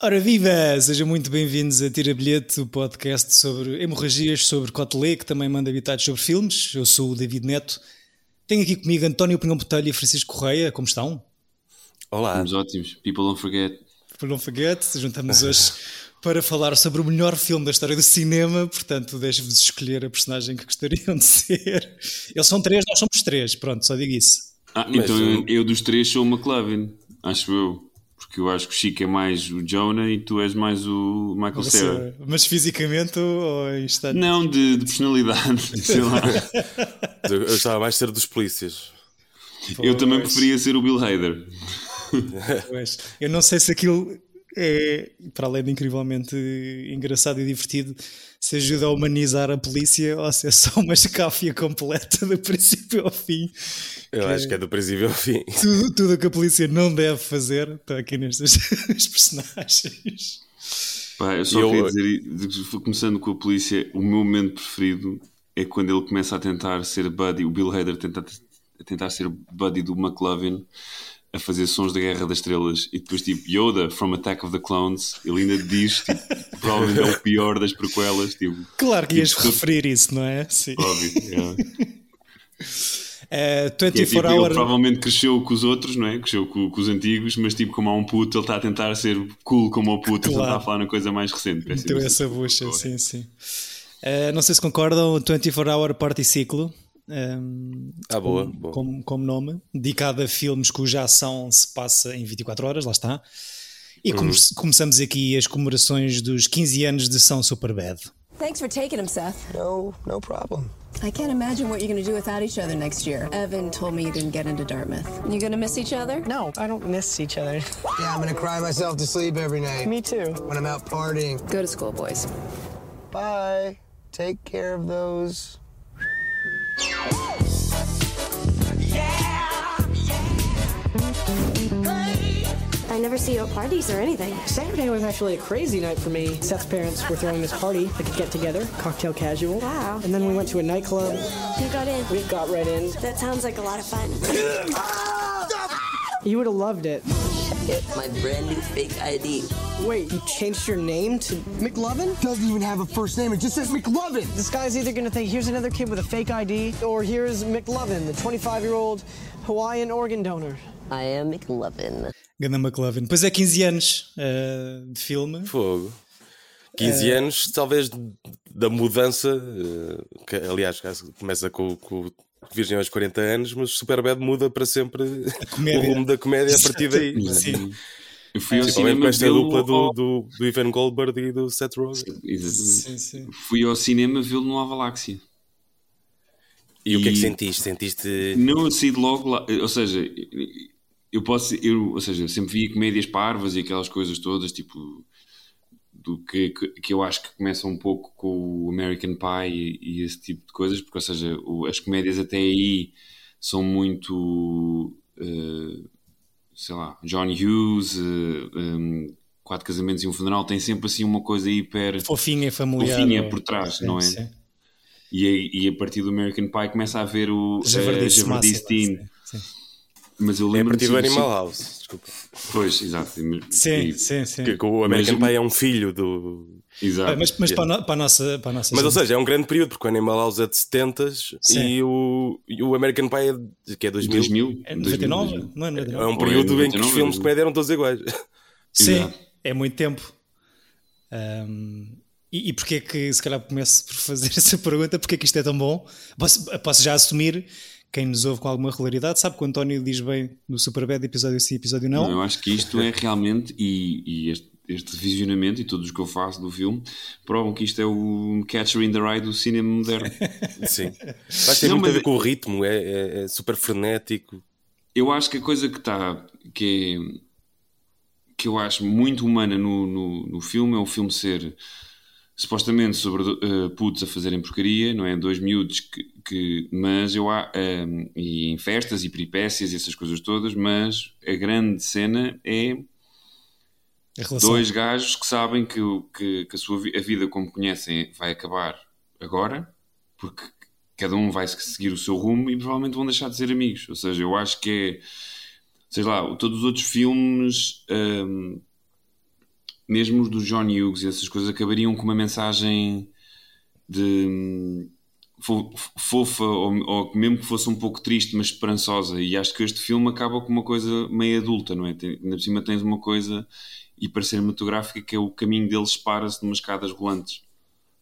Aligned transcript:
Ora 0.00 0.20
viva! 0.20 0.80
Sejam 0.80 1.08
muito 1.08 1.28
bem-vindos 1.28 1.82
a 1.82 1.90
Tira 1.90 2.14
Bilhete, 2.14 2.60
o 2.60 2.66
podcast 2.66 3.34
sobre 3.34 3.82
hemorragias, 3.82 4.46
sobre 4.46 4.70
Cotelê, 4.70 5.16
que 5.16 5.26
também 5.26 5.48
manda 5.48 5.70
habitados 5.70 6.04
sobre 6.04 6.22
filmes. 6.22 6.72
Eu 6.72 6.86
sou 6.86 7.10
o 7.10 7.16
David 7.16 7.44
Neto. 7.44 7.80
Tenho 8.46 8.62
aqui 8.62 8.76
comigo 8.76 9.04
António 9.04 9.36
Pinhão 9.40 9.56
Botelho 9.56 9.88
e 9.88 9.92
Francisco 9.92 10.36
Correia. 10.36 10.70
Como 10.70 10.86
estão? 10.86 11.20
Olá. 12.12 12.30
Estamos 12.30 12.52
ótimos. 12.52 12.94
People 13.02 13.24
don't 13.24 13.40
forget. 13.40 13.76
People 14.10 14.28
don't 14.28 14.44
forget. 14.44 14.86
Juntamos 14.94 15.42
hoje 15.42 15.72
para 16.22 16.40
falar 16.42 16.76
sobre 16.76 17.00
o 17.00 17.04
melhor 17.04 17.34
filme 17.34 17.64
da 17.64 17.72
história 17.72 17.96
do 17.96 18.02
cinema. 18.02 18.68
Portanto, 18.68 19.18
deixo-vos 19.18 19.58
escolher 19.58 20.04
a 20.04 20.10
personagem 20.10 20.54
que 20.54 20.64
gostariam 20.64 21.16
de 21.16 21.24
ser. 21.24 21.98
Eles 22.32 22.46
são 22.46 22.62
três, 22.62 22.84
nós 22.88 23.00
somos 23.00 23.20
três. 23.24 23.56
Pronto, 23.56 23.84
só 23.84 23.96
digo 23.96 24.12
isso. 24.12 24.42
Ah, 24.72 24.86
então 24.94 25.18
eu, 25.18 25.44
eu 25.48 25.64
dos 25.64 25.80
três 25.80 26.06
sou 26.08 26.24
o 26.24 26.28
McLovin, 26.28 26.94
acho 27.24 27.50
eu. 27.50 27.87
Porque 28.28 28.40
eu 28.40 28.50
acho 28.50 28.68
que 28.68 28.74
o 28.74 28.76
Chico 28.76 29.02
é 29.02 29.06
mais 29.06 29.50
o 29.50 29.62
Jonah 29.62 30.08
e 30.08 30.20
tu 30.20 30.38
és 30.40 30.52
mais 30.52 30.86
o 30.86 31.34
Michael 31.34 31.62
Cera. 31.62 32.16
Mas 32.26 32.44
fisicamente 32.44 33.18
ou 33.18 33.70
em 33.74 33.86
estado? 33.86 34.18
Não, 34.18 34.46
de, 34.46 34.76
de 34.76 34.84
personalidade, 34.84 35.62
sei 35.82 36.02
lá. 36.02 36.20
Eu 37.30 37.44
estava 37.44 37.80
mais 37.80 37.96
ser 37.96 38.10
dos 38.10 38.26
polícias. 38.26 38.92
Eu 39.82 39.94
também 39.96 40.20
preferia 40.20 40.58
ser 40.58 40.76
o 40.76 40.82
Bill 40.82 41.02
Hader. 41.02 41.46
Pois. 42.68 42.98
Eu 43.18 43.30
não 43.30 43.40
sei 43.40 43.58
se 43.60 43.72
aquilo 43.72 44.18
é, 44.56 45.10
para 45.34 45.46
além 45.46 45.62
de 45.62 45.70
incrivelmente 45.70 46.36
engraçado 46.92 47.40
e 47.40 47.46
divertido, 47.46 47.94
se 48.40 48.56
ajuda 48.56 48.86
a 48.86 48.90
humanizar 48.90 49.50
a 49.50 49.56
polícia 49.56 50.18
ou 50.18 50.32
se 50.32 50.48
é 50.48 50.50
só 50.50 50.80
uma 50.80 50.94
escáfia 50.94 51.54
completa 51.54 52.26
do 52.26 52.38
princípio 52.38 53.04
ao 53.04 53.10
fim. 53.10 53.50
Eu 54.10 54.20
que 54.20 54.26
acho 54.26 54.44
é, 54.44 54.48
que 54.48 54.54
é 54.54 54.58
do 54.58 54.68
princípio 54.68 55.06
ao 55.06 55.12
fim. 55.12 55.44
Tudo, 55.60 55.94
tudo 55.94 56.14
o 56.14 56.18
que 56.18 56.26
a 56.26 56.30
polícia 56.30 56.66
não 56.66 56.94
deve 56.94 57.18
fazer 57.18 57.68
está 57.68 57.98
aqui 57.98 58.16
nestes 58.18 59.06
personagens. 59.06 60.40
Pá, 61.18 61.34
eu 61.34 61.44
só 61.44 61.60
eu, 61.60 61.70
queria 61.70 62.20
dizer, 62.20 62.80
começando 62.82 63.18
com 63.18 63.32
a 63.32 63.34
polícia, 63.34 63.90
o 63.92 64.00
meu 64.00 64.18
momento 64.18 64.54
preferido 64.54 65.20
é 65.56 65.64
quando 65.64 65.90
ele 65.90 66.06
começa 66.06 66.36
a 66.36 66.38
tentar 66.38 66.84
ser 66.84 67.08
buddy, 67.10 67.44
o 67.44 67.50
Bill 67.50 67.72
Hader 67.72 67.96
tenta, 67.96 68.24
a 68.80 68.84
tentar 68.84 69.10
ser 69.10 69.28
buddy 69.28 69.82
do 69.82 69.92
McLovin 69.92 70.64
a 71.32 71.38
fazer 71.38 71.66
sons 71.66 71.92
da 71.92 72.00
Guerra 72.00 72.26
das 72.26 72.38
Estrelas 72.38 72.88
e 72.92 72.98
depois 72.98 73.20
tipo 73.20 73.42
Yoda 73.46 73.90
from 73.90 74.14
Attack 74.14 74.46
of 74.46 74.52
the 74.52 74.58
Clones 74.64 75.16
ele 75.24 75.42
ainda 75.42 75.62
diz 75.62 76.02
tipo, 76.02 76.58
provavelmente 76.58 77.00
é 77.00 77.12
o 77.12 77.20
pior 77.20 77.58
das 77.58 77.72
prequelas 77.72 78.34
tipo, 78.34 78.56
claro 78.78 79.06
que 79.06 79.16
ias 79.16 79.30
tipo, 79.30 79.42
referir 79.42 79.84
isso 79.84 80.14
não 80.14 80.24
é? 80.24 80.46
Sim. 80.48 80.74
óbvio 80.78 81.22
yeah. 81.22 81.56
Uh, 83.30 83.68
24 83.78 83.86
é, 83.86 83.90
tipo, 84.06 84.26
hour... 84.26 84.46
Ele 84.46 84.54
provavelmente 84.54 85.00
cresceu 85.00 85.40
com 85.42 85.52
os 85.52 85.62
outros, 85.62 85.96
não 85.96 86.06
é? 86.06 86.18
Cresceu 86.18 86.46
com, 86.46 86.70
com, 86.70 86.80
os 86.80 86.88
antigos, 86.88 87.36
mas 87.36 87.54
tipo, 87.54 87.72
como 87.72 87.90
há 87.90 87.94
um 87.94 88.04
puto, 88.04 88.38
ele 88.38 88.44
está 88.44 88.56
a 88.56 88.60
tentar 88.60 88.94
ser 88.94 89.18
cool 89.44 89.70
como 89.70 89.92
o 89.92 90.00
puto, 90.00 90.30
claro. 90.30 90.42
ele 90.42 90.48
está 90.48 90.56
a 90.56 90.60
falar 90.60 90.78
na 90.78 90.86
coisa 90.86 91.12
mais 91.12 91.30
recente. 91.30 91.66
Então 91.70 91.98
essa 91.98 92.26
bucha, 92.26 92.70
sim, 92.72 92.96
sim. 92.96 93.26
Uh, 94.02 94.32
não 94.32 94.40
sei 94.40 94.54
se 94.54 94.60
concordam, 94.60 95.14
24 95.18 95.70
Hour 95.70 95.94
Party 95.94 96.24
Ciclo. 96.24 96.72
Um, 97.08 97.90
ah, 98.10 98.20
boa, 98.20 98.44
como, 98.44 98.58
boa. 98.58 98.74
Como, 98.74 99.02
como, 99.04 99.24
nome, 99.24 99.60
dedicado 99.74 100.22
a 100.22 100.28
filmes 100.28 100.70
cuja 100.70 101.02
ação 101.02 101.50
se 101.50 101.72
passa 101.72 102.14
em 102.14 102.24
24 102.24 102.66
horas, 102.66 102.84
lá 102.84 102.92
está. 102.92 103.22
E 104.04 104.12
come, 104.12 104.30
uhum. 104.30 104.36
começamos 104.54 105.00
aqui 105.00 105.36
as 105.36 105.46
comemorações 105.46 106.22
dos 106.22 106.46
15 106.46 106.84
anos 106.84 107.08
de 107.08 107.18
São 107.18 107.42
Superbad. 107.42 107.98
Thanks 108.38 108.60
for 108.60 108.68
taking 108.68 109.00
him, 109.00 109.08
Seth. 109.08 109.52
No, 109.52 109.94
no 110.06 110.20
problem. 110.20 110.70
I 111.02 111.10
can't 111.10 111.30
imagine 111.30 111.68
what 111.68 111.80
you're 111.80 111.88
going 111.88 112.02
to 112.02 112.08
do 112.08 112.14
without 112.14 112.42
each 112.42 112.58
other 112.58 112.74
next 112.74 113.06
year. 113.06 113.28
Evan 113.32 113.70
told 113.70 113.94
me 113.94 114.04
you 114.04 114.12
didn't 114.12 114.30
get 114.30 114.46
into 114.46 114.64
Dartmouth. 114.64 115.22
You 115.30 115.40
going 115.40 115.52
to 115.52 115.58
miss 115.58 115.76
each 115.76 115.92
other? 115.92 116.20
No, 116.20 116.52
I 116.56 116.66
don't 116.68 116.86
miss 116.86 117.18
each 117.18 117.36
other. 117.36 117.60
Yeah, 118.00 118.14
I'm 118.14 118.20
going 118.22 118.32
to 118.32 118.40
cry 118.40 118.60
myself 118.60 118.96
to 118.98 119.06
sleep 119.06 119.36
every 119.36 119.60
night. 119.60 119.88
Me 119.88 120.00
too. 120.00 120.34
When 120.46 120.56
I'm 120.56 120.66
out 120.66 120.86
partying. 120.86 121.38
Go 121.50 121.62
to 121.62 121.68
school, 121.68 121.92
boys. 121.92 122.26
Bye. 123.10 123.78
Take 124.12 124.42
care 124.44 124.74
of 124.74 124.86
those. 124.86 125.58
I 132.98 133.00
never 133.00 133.16
see 133.16 133.34
you 133.34 133.46
at 133.46 133.50
parties 133.50 133.88
or 133.92 134.00
anything. 134.00 134.34
Saturday 134.46 134.90
was 134.90 135.04
actually 135.04 135.34
a 135.34 135.38
crazy 135.38 135.78
night 135.78 136.00
for 136.00 136.10
me. 136.10 136.34
Seth's 136.40 136.66
parents 136.66 137.08
were 137.08 137.14
throwing 137.14 137.40
this 137.40 137.56
party, 137.56 137.84
like 137.84 138.08
a 138.12 138.18
get 138.18 138.32
together, 138.32 138.66
cocktail 138.78 139.14
casual. 139.14 139.60
Wow. 139.60 140.00
And 140.02 140.12
then 140.12 140.26
we 140.26 140.34
went 140.34 140.48
to 140.48 140.58
a 140.58 140.64
nightclub. 140.64 141.14
You 141.60 141.68
got 141.68 141.86
in. 141.86 142.04
We 142.08 142.22
got 142.24 142.48
right 142.48 142.66
in. 142.66 142.90
That 143.00 143.16
sounds 143.16 143.44
like 143.44 143.58
a 143.58 143.62
lot 143.62 143.78
of 143.78 143.86
fun. 143.86 144.10
you 146.24 146.38
would 146.38 146.48
have 146.48 146.56
loved 146.56 146.86
it. 146.86 147.04
Get 147.68 147.86
my 147.94 148.08
brand 148.20 148.48
new 148.48 148.56
fake 148.56 149.00
ID. 149.00 149.44
Wait, 149.82 150.10
you 150.10 150.20
changed 150.26 150.66
your 150.66 150.76
name 150.76 151.20
to 151.20 151.36
McLovin? 151.60 152.20
Doesn't 152.20 152.48
even 152.48 152.62
have 152.62 152.80
a 152.80 152.86
first 152.86 153.16
name, 153.16 153.32
it 153.32 153.38
just 153.38 153.54
says 153.54 153.70
McLovin. 153.70 154.26
This 154.34 154.50
guy's 154.50 154.76
either 154.76 154.90
gonna 154.90 155.08
think 155.08 155.30
here's 155.30 155.46
another 155.46 155.70
kid 155.70 155.88
with 155.88 156.00
a 156.00 156.02
fake 156.02 156.32
ID, 156.32 156.74
or 156.82 157.04
here's 157.04 157.44
McLovin, 157.44 158.06
the 158.06 158.20
25 158.20 158.64
year 158.64 158.74
old 158.74 159.04
Hawaiian 159.44 159.92
organ 159.92 160.24
donor. 160.24 160.56
I 160.90 161.20
am 161.20 161.32
McLovin. 161.32 162.10
Ganda 162.40 162.56
McLovin. 162.58 163.02
Depois 163.02 163.24
é 163.24 163.30
15 163.30 163.62
anes 163.64 164.12
uh, 164.16 164.92
de 164.92 165.00
filme. 165.00 165.46
Fogo. 165.46 165.92
15 166.76 167.10
uh... 167.10 167.16
anos, 167.16 167.50
talvez, 167.52 167.90
da 168.50 168.70
mudança, 168.70 169.36
uh, 169.36 170.24
que 170.24 170.36
aliás 170.36 170.80
começa 171.18 171.50
com, 171.50 171.76
com 171.76 172.10
Virgem 172.52 172.78
aos 172.78 172.88
40 172.88 173.20
anos, 173.20 173.54
mas 173.54 173.72
Superbad 173.72 174.20
muda 174.20 174.48
para 174.48 174.64
sempre 174.64 175.02
o 175.04 175.80
rumo 175.86 176.04
da 176.04 176.16
comédia 176.16 176.56
a 176.56 176.60
partir 176.60 176.88
daí. 176.88 177.34
Sim. 177.34 177.72
Eu 178.34 178.40
fui 178.40 178.58
ao 178.58 178.68
cinema 178.68 179.00
com 179.00 179.08
esta 179.08 179.26
dupla 179.26 179.62
do, 179.62 179.90
do, 179.90 180.28
do 180.38 180.46
Ivan 180.46 180.70
Goldberg 180.70 181.18
e 181.20 181.32
do 181.32 181.50
Seth 181.50 181.76
Rogen. 181.76 182.20
Sim, 182.38 182.98
sim. 182.98 183.26
Fui 183.32 183.64
ao 183.64 183.74
cinema 183.74 184.22
vê-lo 184.22 184.42
no 184.42 184.58
Avaláxia. 184.58 185.18
E, 186.84 186.92
e, 186.92 186.96
o 186.96 187.02
que 187.02 187.08
é 187.08 187.12
que 187.12 187.18
sentiste? 187.18 187.62
Sentiste. 187.62 188.34
Não, 188.36 188.64
eu 188.64 188.70
saí 188.70 188.90
de 188.90 188.98
logo 188.98 189.28
lá. 189.28 189.46
Ou 189.60 189.68
seja, 189.68 190.00
eu 191.12 191.22
posso. 191.22 191.54
Eu, 191.56 191.92
ou 191.92 192.00
seja, 192.00 192.26
sempre 192.28 192.52
vi 192.52 192.72
comédias 192.72 193.06
parvas 193.06 193.56
e 193.56 193.60
aquelas 193.60 193.88
coisas 193.88 194.18
todas, 194.18 194.52
tipo. 194.52 195.04
Do 195.92 196.22
que, 196.24 196.50
que 196.50 196.94
eu 196.94 197.02
acho 197.02 197.22
que 197.22 197.36
começa 197.36 197.66
um 197.66 197.76
pouco 197.76 198.14
com 198.16 198.64
o 198.64 198.70
American 198.70 199.16
Pie 199.16 199.50
e, 199.52 199.78
e 199.82 200.02
esse 200.02 200.20
tipo 200.20 200.46
de 200.46 200.52
coisas, 200.52 200.80
porque, 200.80 200.96
ou 200.96 201.02
seja, 201.02 201.36
o, 201.44 201.66
as 201.66 201.80
comédias 201.80 202.18
até 202.18 202.36
aí 202.36 202.92
são 203.40 203.62
muito. 203.62 204.96
Uh, 205.18 205.88
sei 206.54 206.74
lá, 206.74 206.96
John 207.02 207.26
Hughes, 207.26 207.96
uh, 207.96 208.50
eh, 208.54 208.76
um, 208.76 209.06
Quatro 209.44 209.66
Casamentos 209.66 210.02
e 210.02 210.08
um 210.08 210.12
Funeral, 210.12 210.44
tem 210.44 210.60
sempre 210.60 210.86
assim 210.86 211.04
uma 211.04 211.22
coisa 211.22 211.50
hiper. 211.50 212.02
Fofinha, 212.02 212.50
familiar. 212.52 212.98
Fofinha 212.98 213.20
é? 213.20 213.22
por 213.22 213.40
trás, 213.40 213.78
sim, 213.78 213.86
não 213.86 213.98
é? 213.98 214.02
Sim. 214.02 214.28
E, 215.10 215.50
e 215.64 215.68
a 215.68 215.72
partir 215.76 216.02
do 216.02 216.10
American 216.10 216.48
Pie 216.48 216.70
começa 216.70 217.00
a 217.00 217.04
ver 217.04 217.30
o 217.30 217.62
Javardice, 217.64 218.22
uh. 218.24 219.08
Mas 220.20 220.40
eu 220.40 220.48
lembro 220.48 220.72
é 220.72 220.74
a 220.74 220.78
partir 220.78 220.88
do 220.88 220.96
Animal 220.96 221.30
House, 221.30 221.78
desculpa. 221.78 222.06
Pois, 222.52 222.82
exato. 222.82 223.10
Sim, 223.50 223.78
e, 223.78 223.92
sim, 223.92 224.24
sim. 224.24 224.44
Que, 224.44 224.58
que 224.58 224.66
o 224.66 224.82
American 224.82 225.16
mas, 225.18 225.30
Pie 225.30 225.36
é 225.36 225.40
um 225.40 225.50
filho 225.50 225.92
do. 225.92 226.60
Exato. 226.82 227.16
Mas, 227.16 227.34
mas 227.38 227.50
yeah. 227.50 227.54
para, 227.66 227.80
a, 227.80 227.84
para, 227.84 227.94
a 227.94 227.96
nossa, 227.96 228.38
para 228.40 228.50
a 228.50 228.54
nossa. 228.54 228.74
Mas, 228.74 228.84
ou 228.84 228.90
seja, 228.90 229.14
é 229.14 229.16
um 229.16 229.24
grande 229.24 229.46
período, 229.46 229.70
porque 229.70 229.86
o 229.86 229.90
Animal 229.90 230.16
House 230.16 230.40
é 230.40 230.46
de 230.48 230.56
70 230.56 231.12
e 231.50 231.82
o, 231.82 232.40
e 232.48 232.62
o 232.62 232.74
American 232.74 233.08
Pie 233.08 233.28
é 233.28 233.32
de, 233.66 233.76
que 233.76 233.86
é 233.86 233.90
2000. 233.92 234.20
2000? 234.20 234.62
É 234.64 234.74
99? 234.74 235.30
2000. 235.30 235.52
Não 235.54 235.66
é 235.66 235.70
99. 235.70 236.04
É 236.04 236.06
um 236.06 236.18
período 236.18 236.52
é 236.52 236.56
99, 236.56 236.66
em 236.66 236.70
que 236.70 236.80
os 236.80 236.92
filmes 236.92 237.14
de 237.14 237.20
comédia 237.20 237.40
eram 237.42 237.52
todos 237.52 237.70
iguais. 237.70 238.00
Sim, 238.72 238.94
Exato. 238.94 239.18
é 239.44 239.54
muito 239.54 239.76
tempo. 239.76 240.12
Um, 241.12 241.96
e, 242.30 242.48
e 242.48 242.52
porquê 242.52 242.76
é 242.76 242.80
que, 242.80 243.12
se 243.12 243.22
calhar, 243.22 243.40
começo 243.40 243.86
por 243.86 243.94
fazer 243.94 244.30
essa 244.36 244.58
pergunta? 244.58 244.98
Porquê 244.98 245.14
é 245.14 245.18
que 245.18 245.24
isto 245.24 245.38
é 245.38 245.42
tão 245.42 245.56
bom? 245.56 245.86
Posso, 246.18 246.44
posso 246.60 246.82
já 246.82 246.94
assumir 246.94 247.46
quem 247.92 248.06
nos 248.06 248.24
ouve 248.24 248.40
com 248.40 248.48
alguma 248.48 248.70
regularidade 248.70 249.18
sabe 249.18 249.36
que 249.36 249.42
o 249.42 249.46
António 249.46 249.82
diz 249.82 250.00
bem 250.00 250.30
no 250.48 250.58
Superbad 250.58 251.04
episódio 251.04 251.40
sim, 251.40 251.54
episódio 251.54 251.88
não. 251.88 252.04
não 252.04 252.10
eu 252.12 252.22
acho 252.22 252.40
que 252.40 252.50
isto 252.50 252.80
é 252.80 252.92
realmente, 252.94 253.54
e, 253.58 254.02
e 254.06 254.30
este, 254.30 254.50
este 254.68 254.96
visionamento 254.96 255.60
e 255.60 255.64
todos 255.64 255.86
os 255.86 255.92
que 255.92 256.00
eu 256.00 256.06
faço 256.06 256.40
do 256.40 256.50
filme 256.50 256.82
provam 257.24 257.54
que 257.54 257.64
isto 257.64 257.80
é 257.80 257.86
o 257.86 258.44
Catcher 258.46 258.82
in 258.82 258.92
the 258.92 259.00
Rye 259.00 259.20
do 259.20 259.32
cinema 259.32 259.68
moderno. 259.68 260.10
Sim. 260.68 260.92
Acho 261.28 261.54
que 261.54 261.60
tem 261.60 261.70
muito 261.70 261.88
a 261.88 261.92
ver 261.92 262.02
com 262.02 262.14
o 262.14 262.18
ritmo, 262.18 262.64
é, 262.64 262.76
é, 262.76 263.24
é, 263.24 263.28
super 263.28 263.56
frenético. 263.56 264.42
Eu 264.94 265.10
acho 265.10 265.30
que 265.30 265.38
a 265.38 265.40
coisa 265.40 265.68
que 265.68 265.78
está, 265.78 266.26
que 266.52 266.96
é 267.24 267.28
que 268.38 268.46
eu 268.46 268.56
acho 268.56 268.84
muito 268.86 269.26
humana 269.26 269.58
no, 269.58 269.84
no, 269.84 270.26
no 270.26 270.40
filme 270.40 270.74
é 270.76 270.78
o 270.78 270.86
filme 270.86 271.10
ser 271.10 271.56
supostamente 272.38 272.96
sobre 272.96 273.24
uh, 273.24 273.70
putos 273.70 274.00
a 274.04 274.06
fazerem 274.06 274.40
porcaria, 274.40 274.94
não 274.94 275.04
é? 275.04 275.16
Dois 275.16 275.40
miúdos 275.40 275.80
que, 275.80 276.04
que 276.24 276.68
mas 276.70 277.16
eu 277.16 277.28
há, 277.28 277.50
um, 277.52 277.58
ehm, 277.58 278.10
e 278.14 278.52
em 278.52 278.56
festas 278.56 279.02
e 279.02 279.10
peripécias 279.10 279.72
e 279.72 279.76
essas 279.76 279.92
coisas 279.96 280.20
todas, 280.20 280.54
mas 280.54 281.12
a 281.26 281.32
grande 281.34 281.82
cena 281.82 282.40
é 282.44 282.78
dois 284.40 284.70
gajos 284.70 285.16
que 285.16 285.26
sabem 285.26 285.66
que, 285.66 285.80
que, 286.16 286.44
que 286.44 286.54
a 286.54 286.58
sua 286.58 286.78
a 286.78 287.00
vida 287.00 287.26
como 287.26 287.50
conhecem 287.50 288.12
vai 288.16 288.30
acabar 288.30 288.78
agora, 289.18 289.68
porque 290.16 290.44
cada 290.96 291.16
um 291.16 291.32
vai 291.32 291.48
seguir 291.48 291.92
o 291.92 291.96
seu 291.96 292.14
rumo 292.14 292.50
e 292.50 292.56
provavelmente 292.56 292.94
vão 292.94 293.04
deixar 293.04 293.28
de 293.28 293.36
ser 293.36 293.50
amigos. 293.50 293.88
Ou 293.88 293.96
seja, 293.96 294.22
eu 294.22 294.36
acho 294.36 294.60
que 294.60 295.00
é, 295.00 295.06
sei 295.90 296.04
lá, 296.04 296.22
todos 296.36 296.58
os 296.58 296.64
outros 296.64 296.84
filmes. 296.84 297.84
Um, 297.90 297.94
ehm, 298.54 298.67
mesmo 299.88 300.20
os 300.20 300.28
do 300.28 300.44
John 300.44 300.66
Hughes 300.66 301.02
e 301.02 301.08
essas 301.08 301.28
coisas 301.28 301.48
acabariam 301.48 301.94
com 301.96 302.02
uma 302.02 302.14
mensagem 302.14 303.08
de 303.88 304.88
fofa 305.96 306.44
ou, 306.44 306.74
ou, 306.84 307.14
mesmo 307.14 307.38
que 307.38 307.46
fosse 307.46 307.68
um 307.70 307.74
pouco 307.74 308.00
triste 308.00 308.36
mas 308.36 308.48
esperançosa 308.48 309.20
e 309.22 309.36
acho 309.36 309.54
que 309.54 309.62
este 309.62 309.78
filme 309.78 310.08
acaba 310.08 310.40
com 310.40 310.52
uma 310.52 310.64
coisa 310.64 311.08
meio 311.08 311.40
adulta 311.40 311.74
não 311.74 311.86
é? 311.86 311.94
Tem, 311.94 312.18
ainda 312.22 312.36
por 312.36 312.40
cima 312.40 312.62
tens 312.62 312.82
uma 312.82 312.98
coisa 313.00 313.46
hiper 313.96 314.24
cinematográfica 314.24 315.00
que 315.00 315.14
é 315.14 315.18
o 315.18 315.30
caminho 315.30 315.68
deles 315.68 315.96
para-se 315.96 316.42
numas 316.42 316.58
escadas 316.58 316.90
rolantes 316.90 317.42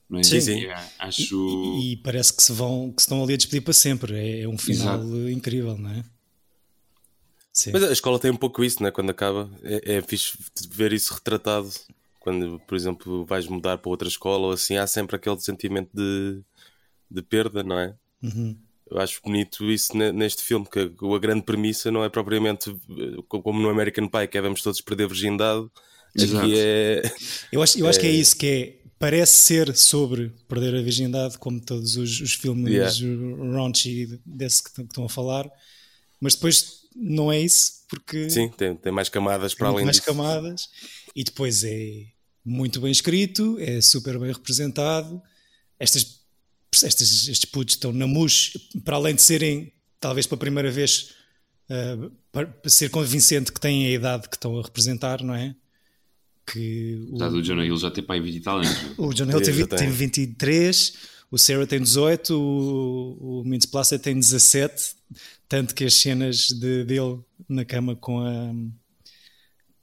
não 0.08 0.18
é? 0.18 0.22
Sim, 0.22 0.40
sim. 0.40 0.64
É, 0.64 0.88
acho... 0.98 1.78
E, 1.78 1.92
e, 1.92 1.96
parece 1.98 2.34
que 2.34 2.42
se 2.42 2.52
vão 2.52 2.90
que 2.90 3.02
estão 3.02 3.22
ali 3.22 3.34
a 3.34 3.36
despedir 3.36 3.60
para 3.60 3.74
sempre 3.74 4.14
é, 4.14 4.40
é 4.42 4.48
um 4.48 4.56
final 4.56 4.98
Exato. 4.98 5.30
incrível 5.30 5.76
não 5.76 5.90
é? 5.90 6.04
Sim. 7.56 7.70
Mas 7.72 7.84
a 7.84 7.92
escola 7.92 8.18
tem 8.18 8.30
um 8.30 8.36
pouco 8.36 8.62
isso, 8.62 8.82
né? 8.82 8.90
quando 8.90 9.08
acaba 9.08 9.50
é, 9.62 9.96
é 9.96 10.02
fixe 10.02 10.36
ver 10.68 10.92
isso 10.92 11.14
retratado 11.14 11.70
quando 12.20 12.60
por 12.66 12.76
exemplo 12.76 13.24
vais 13.24 13.46
mudar 13.46 13.78
para 13.78 13.88
outra 13.88 14.06
escola 14.06 14.48
ou 14.48 14.52
assim 14.52 14.76
há 14.76 14.86
sempre 14.86 15.16
aquele 15.16 15.40
sentimento 15.40 15.88
de 15.94 16.42
de 17.10 17.22
perda, 17.22 17.62
não 17.62 17.78
é? 17.78 17.94
Uhum. 18.22 18.54
Eu 18.90 18.98
acho 18.98 19.22
bonito 19.24 19.64
isso 19.70 19.96
neste 19.96 20.42
filme, 20.42 20.66
que 20.70 20.80
a 20.80 21.18
grande 21.18 21.42
premissa 21.42 21.90
não 21.90 22.04
é 22.04 22.10
propriamente 22.10 22.70
eh, 22.70 23.22
como 23.26 23.58
no 23.58 23.70
American 23.70 24.06
Pie, 24.08 24.28
que 24.28 24.36
é 24.36 24.40
vamos 24.42 24.60
todos 24.60 24.80
perder 24.82 25.08
virgindade. 25.08 25.66
Exato. 26.14 26.46
É... 26.52 27.02
Eu 27.50 27.62
acho, 27.62 27.78
eu 27.78 27.88
acho 27.88 27.98
é... 27.98 28.02
que 28.02 28.06
é 28.08 28.10
isso 28.10 28.36
que 28.36 28.46
é. 28.46 28.86
Parece 28.98 29.32
ser 29.32 29.76
sobre 29.76 30.32
perder 30.48 30.74
a 30.74 30.82
virgindade, 30.82 31.38
como 31.38 31.60
todos 31.60 31.96
os, 31.96 32.20
os 32.20 32.32
filmes 32.32 32.98
yeah. 32.98 33.52
raunchy 33.52 34.20
desse 34.24 34.64
que, 34.64 34.72
que 34.72 34.80
estão 34.82 35.04
a 35.04 35.08
falar, 35.08 35.50
mas 36.20 36.34
depois 36.34 36.85
não 36.96 37.30
é 37.30 37.40
isso, 37.40 37.84
porque. 37.88 38.28
Sim, 38.30 38.48
tem, 38.48 38.74
tem 38.74 38.92
mais 38.92 39.08
camadas 39.08 39.54
para 39.54 39.68
além 39.68 39.84
mais 39.84 39.96
disso. 39.96 40.14
Mais 40.14 40.18
camadas, 40.18 40.68
e 41.14 41.22
depois 41.22 41.62
é 41.64 42.06
muito 42.44 42.80
bem 42.80 42.90
escrito, 42.90 43.56
é 43.60 43.80
super 43.80 44.18
bem 44.18 44.32
representado. 44.32 45.20
Estas 45.78 46.16
estes, 46.84 47.28
estes 47.28 47.44
putos 47.50 47.74
estão 47.74 47.92
na 47.92 48.06
MUS, 48.06 48.52
para 48.84 48.96
além 48.96 49.14
de 49.14 49.22
serem, 49.22 49.72
talvez 50.00 50.26
pela 50.26 50.38
primeira 50.38 50.70
vez, 50.70 51.14
uh, 51.70 52.10
para, 52.32 52.46
para, 52.46 52.70
ser 52.70 52.90
convincente 52.90 53.52
que 53.52 53.60
têm 53.60 53.86
a 53.86 53.90
idade 53.90 54.28
que 54.28 54.36
estão 54.36 54.58
a 54.58 54.62
representar, 54.62 55.22
não 55.22 55.34
é? 55.34 55.54
Que 56.46 57.08
o, 57.10 57.16
o 57.16 57.42
Jonah 57.42 57.64
Hill 57.64 57.76
já 57.76 57.90
tem 57.90 58.04
pai 58.04 58.20
20 58.20 58.34
e 58.34 58.40
tal 58.40 58.58
anos. 58.58 58.70
O 58.96 59.12
Jonah 59.12 59.32
Hill 59.32 59.66
tem, 59.66 59.78
tem 59.78 59.90
23, 59.90 60.94
o 61.30 61.38
Sarah 61.38 61.66
tem 61.66 61.80
18, 61.80 62.30
o, 62.30 63.40
o 63.40 63.44
Mintz 63.44 63.66
Placer 63.66 63.98
tem 63.98 64.14
17, 64.14 64.96
tanto 65.48 65.74
que 65.74 65.84
as 65.84 65.94
cenas 65.94 66.48
de, 66.48 66.84
dele 66.84 67.20
na 67.48 67.64
cama 67.64 67.96
com 67.96 68.20
a 68.20 68.52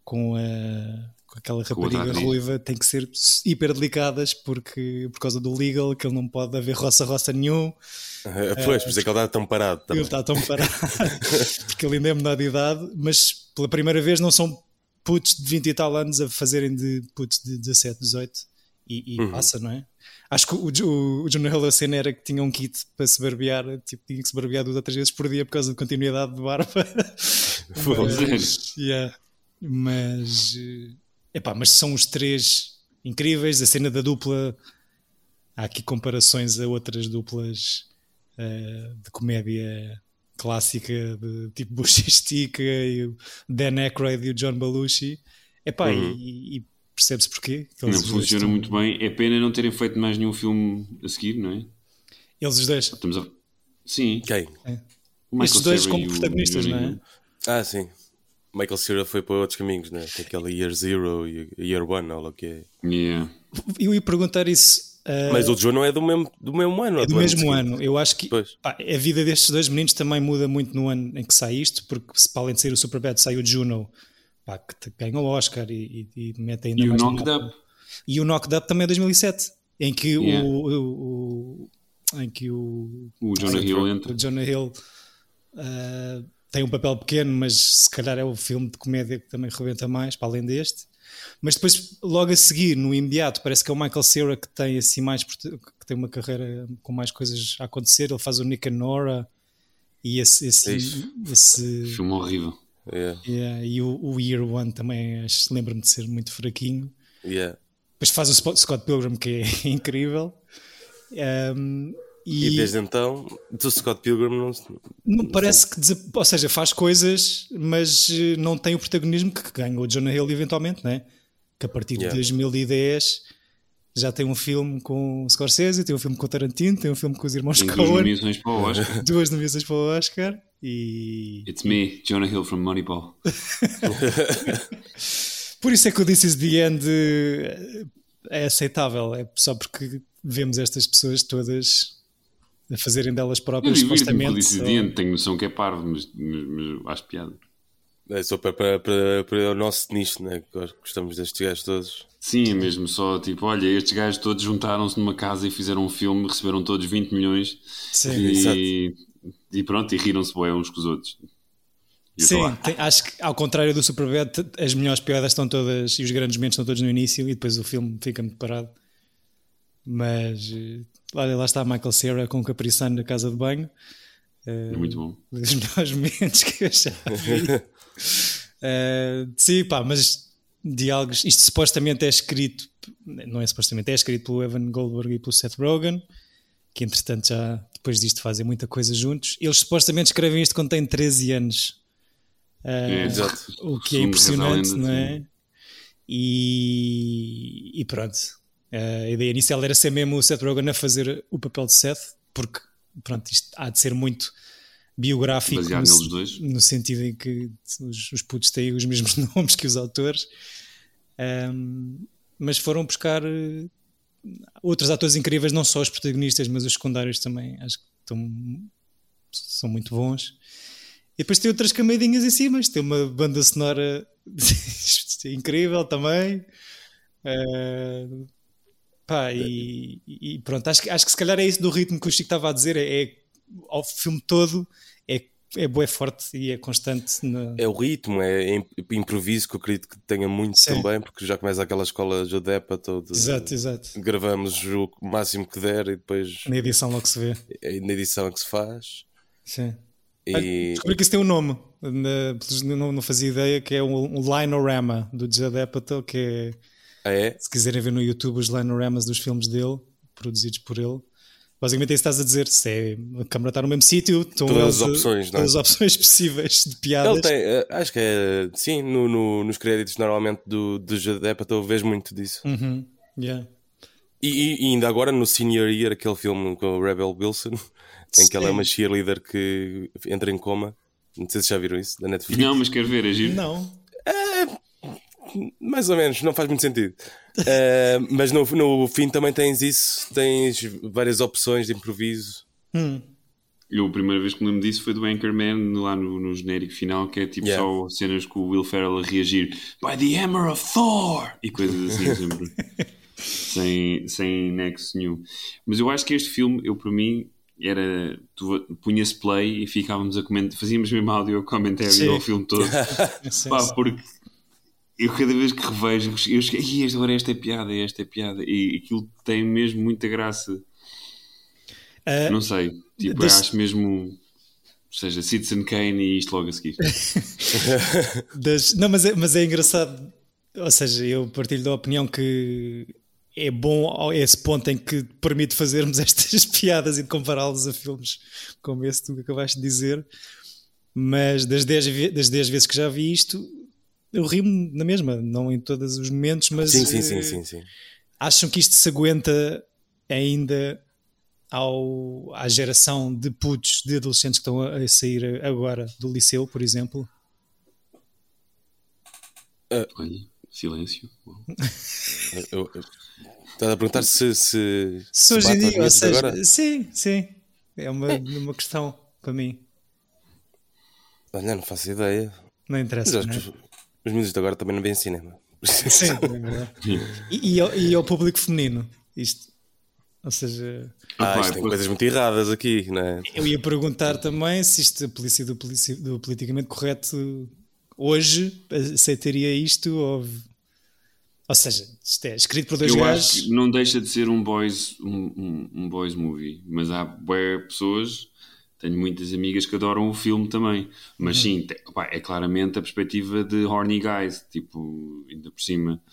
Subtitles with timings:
[0.04, 3.10] com a com aquela rapariga ruiva tem que ser
[3.44, 7.69] hiper delicadas porque, por causa do legal, que ele não pode haver roça-roça nenhum.
[8.24, 9.81] Uh, pois, por isso é que ele está tão parado.
[9.81, 10.01] Também.
[10.01, 10.69] Ele está tão parado
[11.66, 14.62] porque ele ainda é menor de idade, mas pela primeira vez não são
[15.04, 18.52] putos de 20 e tal anos a fazerem de putos de 17, 18
[19.00, 19.31] e, e uhum.
[19.31, 19.86] passa, não é?
[20.30, 21.45] Acho que o, o, o John
[21.94, 24.81] era que tinha um kit para se barbear, tipo, tinha que se barbear duas ou
[24.81, 26.66] três vezes por dia por causa da continuidade de barba.
[28.30, 29.16] mas, yeah,
[29.62, 30.57] mas
[31.34, 33.62] Epá, mas são os três incríveis.
[33.62, 34.56] A cena da dupla.
[35.56, 37.86] Há aqui comparações a outras duplas
[38.38, 40.01] uh, de comédia
[40.38, 43.18] clássica, de tipo Bush e Stica, e o
[43.48, 45.19] Dan Aykroyd e o John Belushi.
[45.66, 46.16] Epá, uhum.
[46.18, 47.68] e, e percebe-se porquê.
[47.81, 48.50] Não funciona estão...
[48.50, 48.98] muito bem.
[49.01, 51.66] É pena não terem feito mais nenhum filme a seguir, não é?
[52.40, 52.86] Eles os dois.
[52.86, 53.25] Estamos a...
[53.86, 54.22] Sim.
[54.25, 54.48] Quem?
[54.66, 54.80] É.
[55.44, 57.00] Estes dois como protagonistas, não é?
[57.48, 57.90] Ah, sim.
[58.54, 60.06] Michael Cera foi para outros caminhos, né?
[60.16, 62.63] Tem aquele Year Zero e Year One, ou o que é.
[62.86, 63.30] Yeah.
[63.80, 64.94] Eu ia perguntar isso.
[65.06, 65.34] Uh...
[65.34, 67.00] Mas o Joe não é do mesmo, do mesmo ano.
[67.00, 67.75] É do, do mesmo ano.
[67.75, 67.84] ano.
[67.84, 68.30] Eu acho que
[68.62, 71.84] pá, a vida destes dois meninos também muda muito no ano em que sai isto,
[71.88, 73.90] porque se para além de sair o Superbad, sai o Juno,
[74.45, 77.01] pá, que ganhou o Oscar e, e, e mete ainda e mais.
[77.01, 77.56] O Knocked Up.
[78.07, 80.48] E o Knocked Up também é 2007, em que yeah.
[80.48, 81.69] o, o,
[82.13, 84.13] o, em que o, o Jonah Hill entra.
[84.13, 84.74] O Jonah Hill.
[85.54, 89.50] Uh, tem um papel pequeno, mas se calhar é o filme de comédia que também
[89.51, 90.86] rebenta mais, para além deste.
[91.42, 94.78] Mas depois, logo a seguir, no imediato, parece que é o Michael Cera que tem
[94.78, 95.36] assim mais que
[95.86, 98.12] tem uma carreira com mais coisas a acontecer.
[98.12, 99.28] Ele faz o Nick and Nora
[100.04, 102.57] e esse, esse, esse filme horrível.
[102.91, 103.19] Yeah.
[103.25, 106.91] Yeah, e o, o, Year One também lembro-me de ser muito fraquinho.
[107.24, 107.57] Yeah.
[107.94, 110.33] Depois faz o Scott Pilgrim que é incrível.
[111.56, 111.94] Um,
[112.25, 114.52] e, e, desde então, do Scott Pilgrim não,
[115.06, 115.80] não parece que,
[116.13, 120.31] ou seja, faz coisas, mas eh, não tem o protagonismo que ganha o Jonah Hill
[120.31, 121.04] eventualmente, né?
[121.59, 122.09] Que a partir yeah.
[122.09, 123.21] de 2010
[123.95, 127.28] já tem um filme com Scorsese, tem um filme com Tarantino, tem um filme com
[127.28, 127.75] os irmãos Coen.
[127.75, 129.04] Duas nomeações para o Oscar.
[129.04, 131.43] duas nomeações para o Oscar e.
[131.45, 133.17] It's me, Jonah Hill from Moneyball.
[135.61, 137.85] Por isso é que o This is the End eh,
[138.29, 142.01] é aceitável, é só porque vemos estas pessoas todas
[142.71, 144.57] a fazerem delas próprias, eu supostamente.
[144.57, 144.91] Eu ou...
[144.91, 147.33] tenho noção que é parvo, mas, mas, mas acho piada.
[148.09, 150.43] É só para, para, para, para o nosso nicho, né?
[150.81, 152.07] Gostamos destes gajos todos.
[152.19, 155.89] Sim, é mesmo só tipo, olha, estes gajos todos juntaram-se numa casa e fizeram um
[155.89, 157.59] filme, receberam todos 20 milhões
[157.91, 158.95] Sim, e,
[159.54, 161.18] e pronto, e riram-se bem uns com os outros.
[162.18, 164.30] Sim, tem, acho que ao contrário do Superbad,
[164.60, 167.57] as melhores piadas estão todas e os grandes momentos estão todos no início e depois
[167.57, 168.69] o filme fica muito parado.
[169.86, 170.81] Mas eh,
[171.16, 173.69] Olha, lá está Michael Cera com o Capriçano na casa de banho.
[174.45, 175.16] É muito bom.
[175.31, 177.44] Um dos melhores momentos que eu já vi.
[177.54, 180.33] uh, sim, pá, mas
[180.64, 181.24] diálogos.
[181.24, 182.68] Isto supostamente é escrito,
[183.06, 186.02] não é supostamente, é escrito pelo Evan Goldberg e pelo Seth Rogen,
[186.73, 189.37] que entretanto já depois disto fazem muita coisa juntos.
[189.39, 191.81] Eles supostamente escrevem isto quando têm 13 anos.
[192.63, 193.53] Uh, é, exato.
[193.61, 195.21] O que é impressionante, não é?
[196.07, 198.18] E, e pronto
[198.73, 201.73] Uh, a ideia inicial era ser mesmo o Seth Rogen a fazer o papel de
[201.73, 202.59] Seth, porque
[203.03, 204.33] pronto, isto há de ser muito
[204.97, 209.77] biográfico no, no, sentido em que os, os putos têm os mesmos nomes que os
[209.77, 210.25] autores.
[211.19, 211.99] Um,
[212.39, 213.21] mas foram buscar
[214.61, 217.57] outros atores incríveis, não só os protagonistas, mas os secundários também.
[217.61, 218.31] Acho que estão,
[219.31, 220.37] são muito bons.
[221.18, 222.59] E depois tem outras camadinhas em cima.
[222.61, 224.07] Tem uma banda sonora
[225.25, 226.45] incrível também.
[227.25, 228.27] Uh,
[229.06, 232.11] pá, e, e, pronto, acho, acho que se calhar é isso do ritmo que o
[232.11, 232.77] Chico estava a dizer.
[232.77, 233.23] É, é
[233.69, 234.68] ao filme todo
[235.56, 237.26] é, é boa, é forte e é constante.
[237.26, 237.56] Na...
[237.57, 240.76] É o ritmo, é improviso que eu acredito que tenha muito Sim.
[240.76, 243.12] também, porque já começa aquela escola Jodepa todo.
[243.12, 243.90] Exato, exato.
[243.98, 246.44] Gravamos o máximo que der e depois.
[246.48, 247.38] Na edição logo se vê.
[247.62, 249.06] É na edição é que se faz.
[249.45, 249.76] Sim.
[250.26, 250.72] E...
[250.74, 255.26] Descobri que isso tem um nome, não, fazia ideia, que é um, um Linorama do
[255.31, 256.52] Judd Apatow, que é,
[257.04, 259.78] ah, é, se quiserem ver no YouTube os Linoramas dos filmes dele,
[260.16, 261.02] produzidos por ele.
[261.63, 264.23] Basicamente é isso que estás a dizer, se é, a câmera está no mesmo sítio,
[264.23, 265.43] estão todas as opções, não é?
[265.43, 267.13] todas as opções possíveis de piadas.
[267.13, 271.25] Ele tem, eh, acho que é, sim, no, no, nos créditos normalmente do, do Judd
[271.25, 272.41] Apatow vejo muito disso.
[272.43, 272.85] Uhum.
[273.17, 273.47] Yeah.
[274.21, 277.51] E, e, ainda agora no Senior Year, aquele filme com o Rebel Wilson,
[278.19, 280.75] em que ela é uma cheerleader que entra em coma.
[281.17, 282.43] Não sei se já viram isso da Netflix.
[282.43, 283.35] Não, mas quero ver, é giro.
[283.35, 283.71] Não.
[285.59, 286.94] Mais ou menos, não faz muito sentido.
[287.45, 292.45] é, mas no, no fim também tens isso, tens várias opções de improviso.
[292.73, 293.02] Hum.
[293.69, 296.73] Eu, a primeira vez que me lembro disso foi do Anchorman, lá no, no genérico
[296.73, 297.63] final, que é tipo yeah.
[297.63, 299.49] só cenas com o Will Ferrell a reagir
[299.81, 301.31] By the Hammer of Thor!
[301.42, 302.52] E coisas assim, sempre.
[303.18, 305.23] sem, sem nexo nenhum.
[305.66, 307.28] Mas eu acho que este filme, eu para mim,
[307.59, 312.66] era tu punhas play e ficávamos a comentar, fazíamos mesmo áudio comentário ao filme todo.
[313.31, 313.73] sim, Pá, sim.
[313.73, 314.04] porque
[314.97, 318.81] eu cada vez que revejo, eu cheguei, agora esta é piada, esta é piada, e
[318.83, 320.54] aquilo tem mesmo muita graça.
[322.06, 323.42] Uh, Não sei, tipo, deste...
[323.42, 324.18] acho mesmo.
[324.94, 326.76] Ou seja, Citizen Kane e isto logo a seguir.
[328.35, 328.76] das...
[328.76, 330.14] Não, mas é, mas é engraçado.
[330.56, 332.85] Ou seja, eu partilho da opinião que
[333.35, 337.73] é bom a esse ponto em que permite fazermos estas piadas e de compará-los a
[337.73, 338.19] filmes
[338.62, 340.06] como esse que tu acabaste de dizer.
[340.94, 343.44] Mas das 10, das 10 vezes que já vi isto,
[344.13, 347.63] eu rio-me na mesma, não em todos os momentos, mas sim, sim, sim, sim, sim.
[348.19, 349.65] acham que isto se aguenta
[350.07, 350.81] ainda
[351.49, 356.61] ao, à geração de putos, de adolescentes que estão a, sair agora do liceu, por
[356.61, 357.09] exemplo?
[359.71, 360.19] Uh, Olha,
[360.51, 361.09] silêncio.
[362.51, 362.83] eu, eu,
[363.53, 364.35] Estás a perguntar se.
[364.35, 366.43] Se, se hoje em dia, ou seja, agora?
[366.43, 367.27] sim, sim.
[367.77, 369.59] É uma, uma questão para mim.
[371.31, 372.31] Olha, não faço ideia.
[372.69, 373.23] Não interessa.
[373.25, 373.72] Mas, não é?
[374.06, 375.38] Os, os miúdos de agora também não veem cinema.
[375.64, 376.72] Sim, é verdade.
[377.31, 379.52] E, e, ao, e ao público feminino, isto.
[380.24, 380.94] Ou seja.
[381.19, 383.22] Ah, isto tem coisas muito erradas aqui, não é?
[383.36, 387.50] Eu ia perguntar também se isto, a polícia do, do politicamente correto
[387.98, 390.26] hoje aceitaria isto ou
[391.48, 393.26] ou seja, isto é escrito por dois Eu gajos.
[393.30, 397.04] acho que não deixa de ser um boys, um, um, um boys movie, mas há
[397.04, 398.28] boas pessoas.
[398.83, 401.42] Tenho muitas amigas que adoram o filme também, mas uhum.
[401.42, 406.04] sim, opa, é claramente a perspectiva de horny guys, tipo, ainda por cima.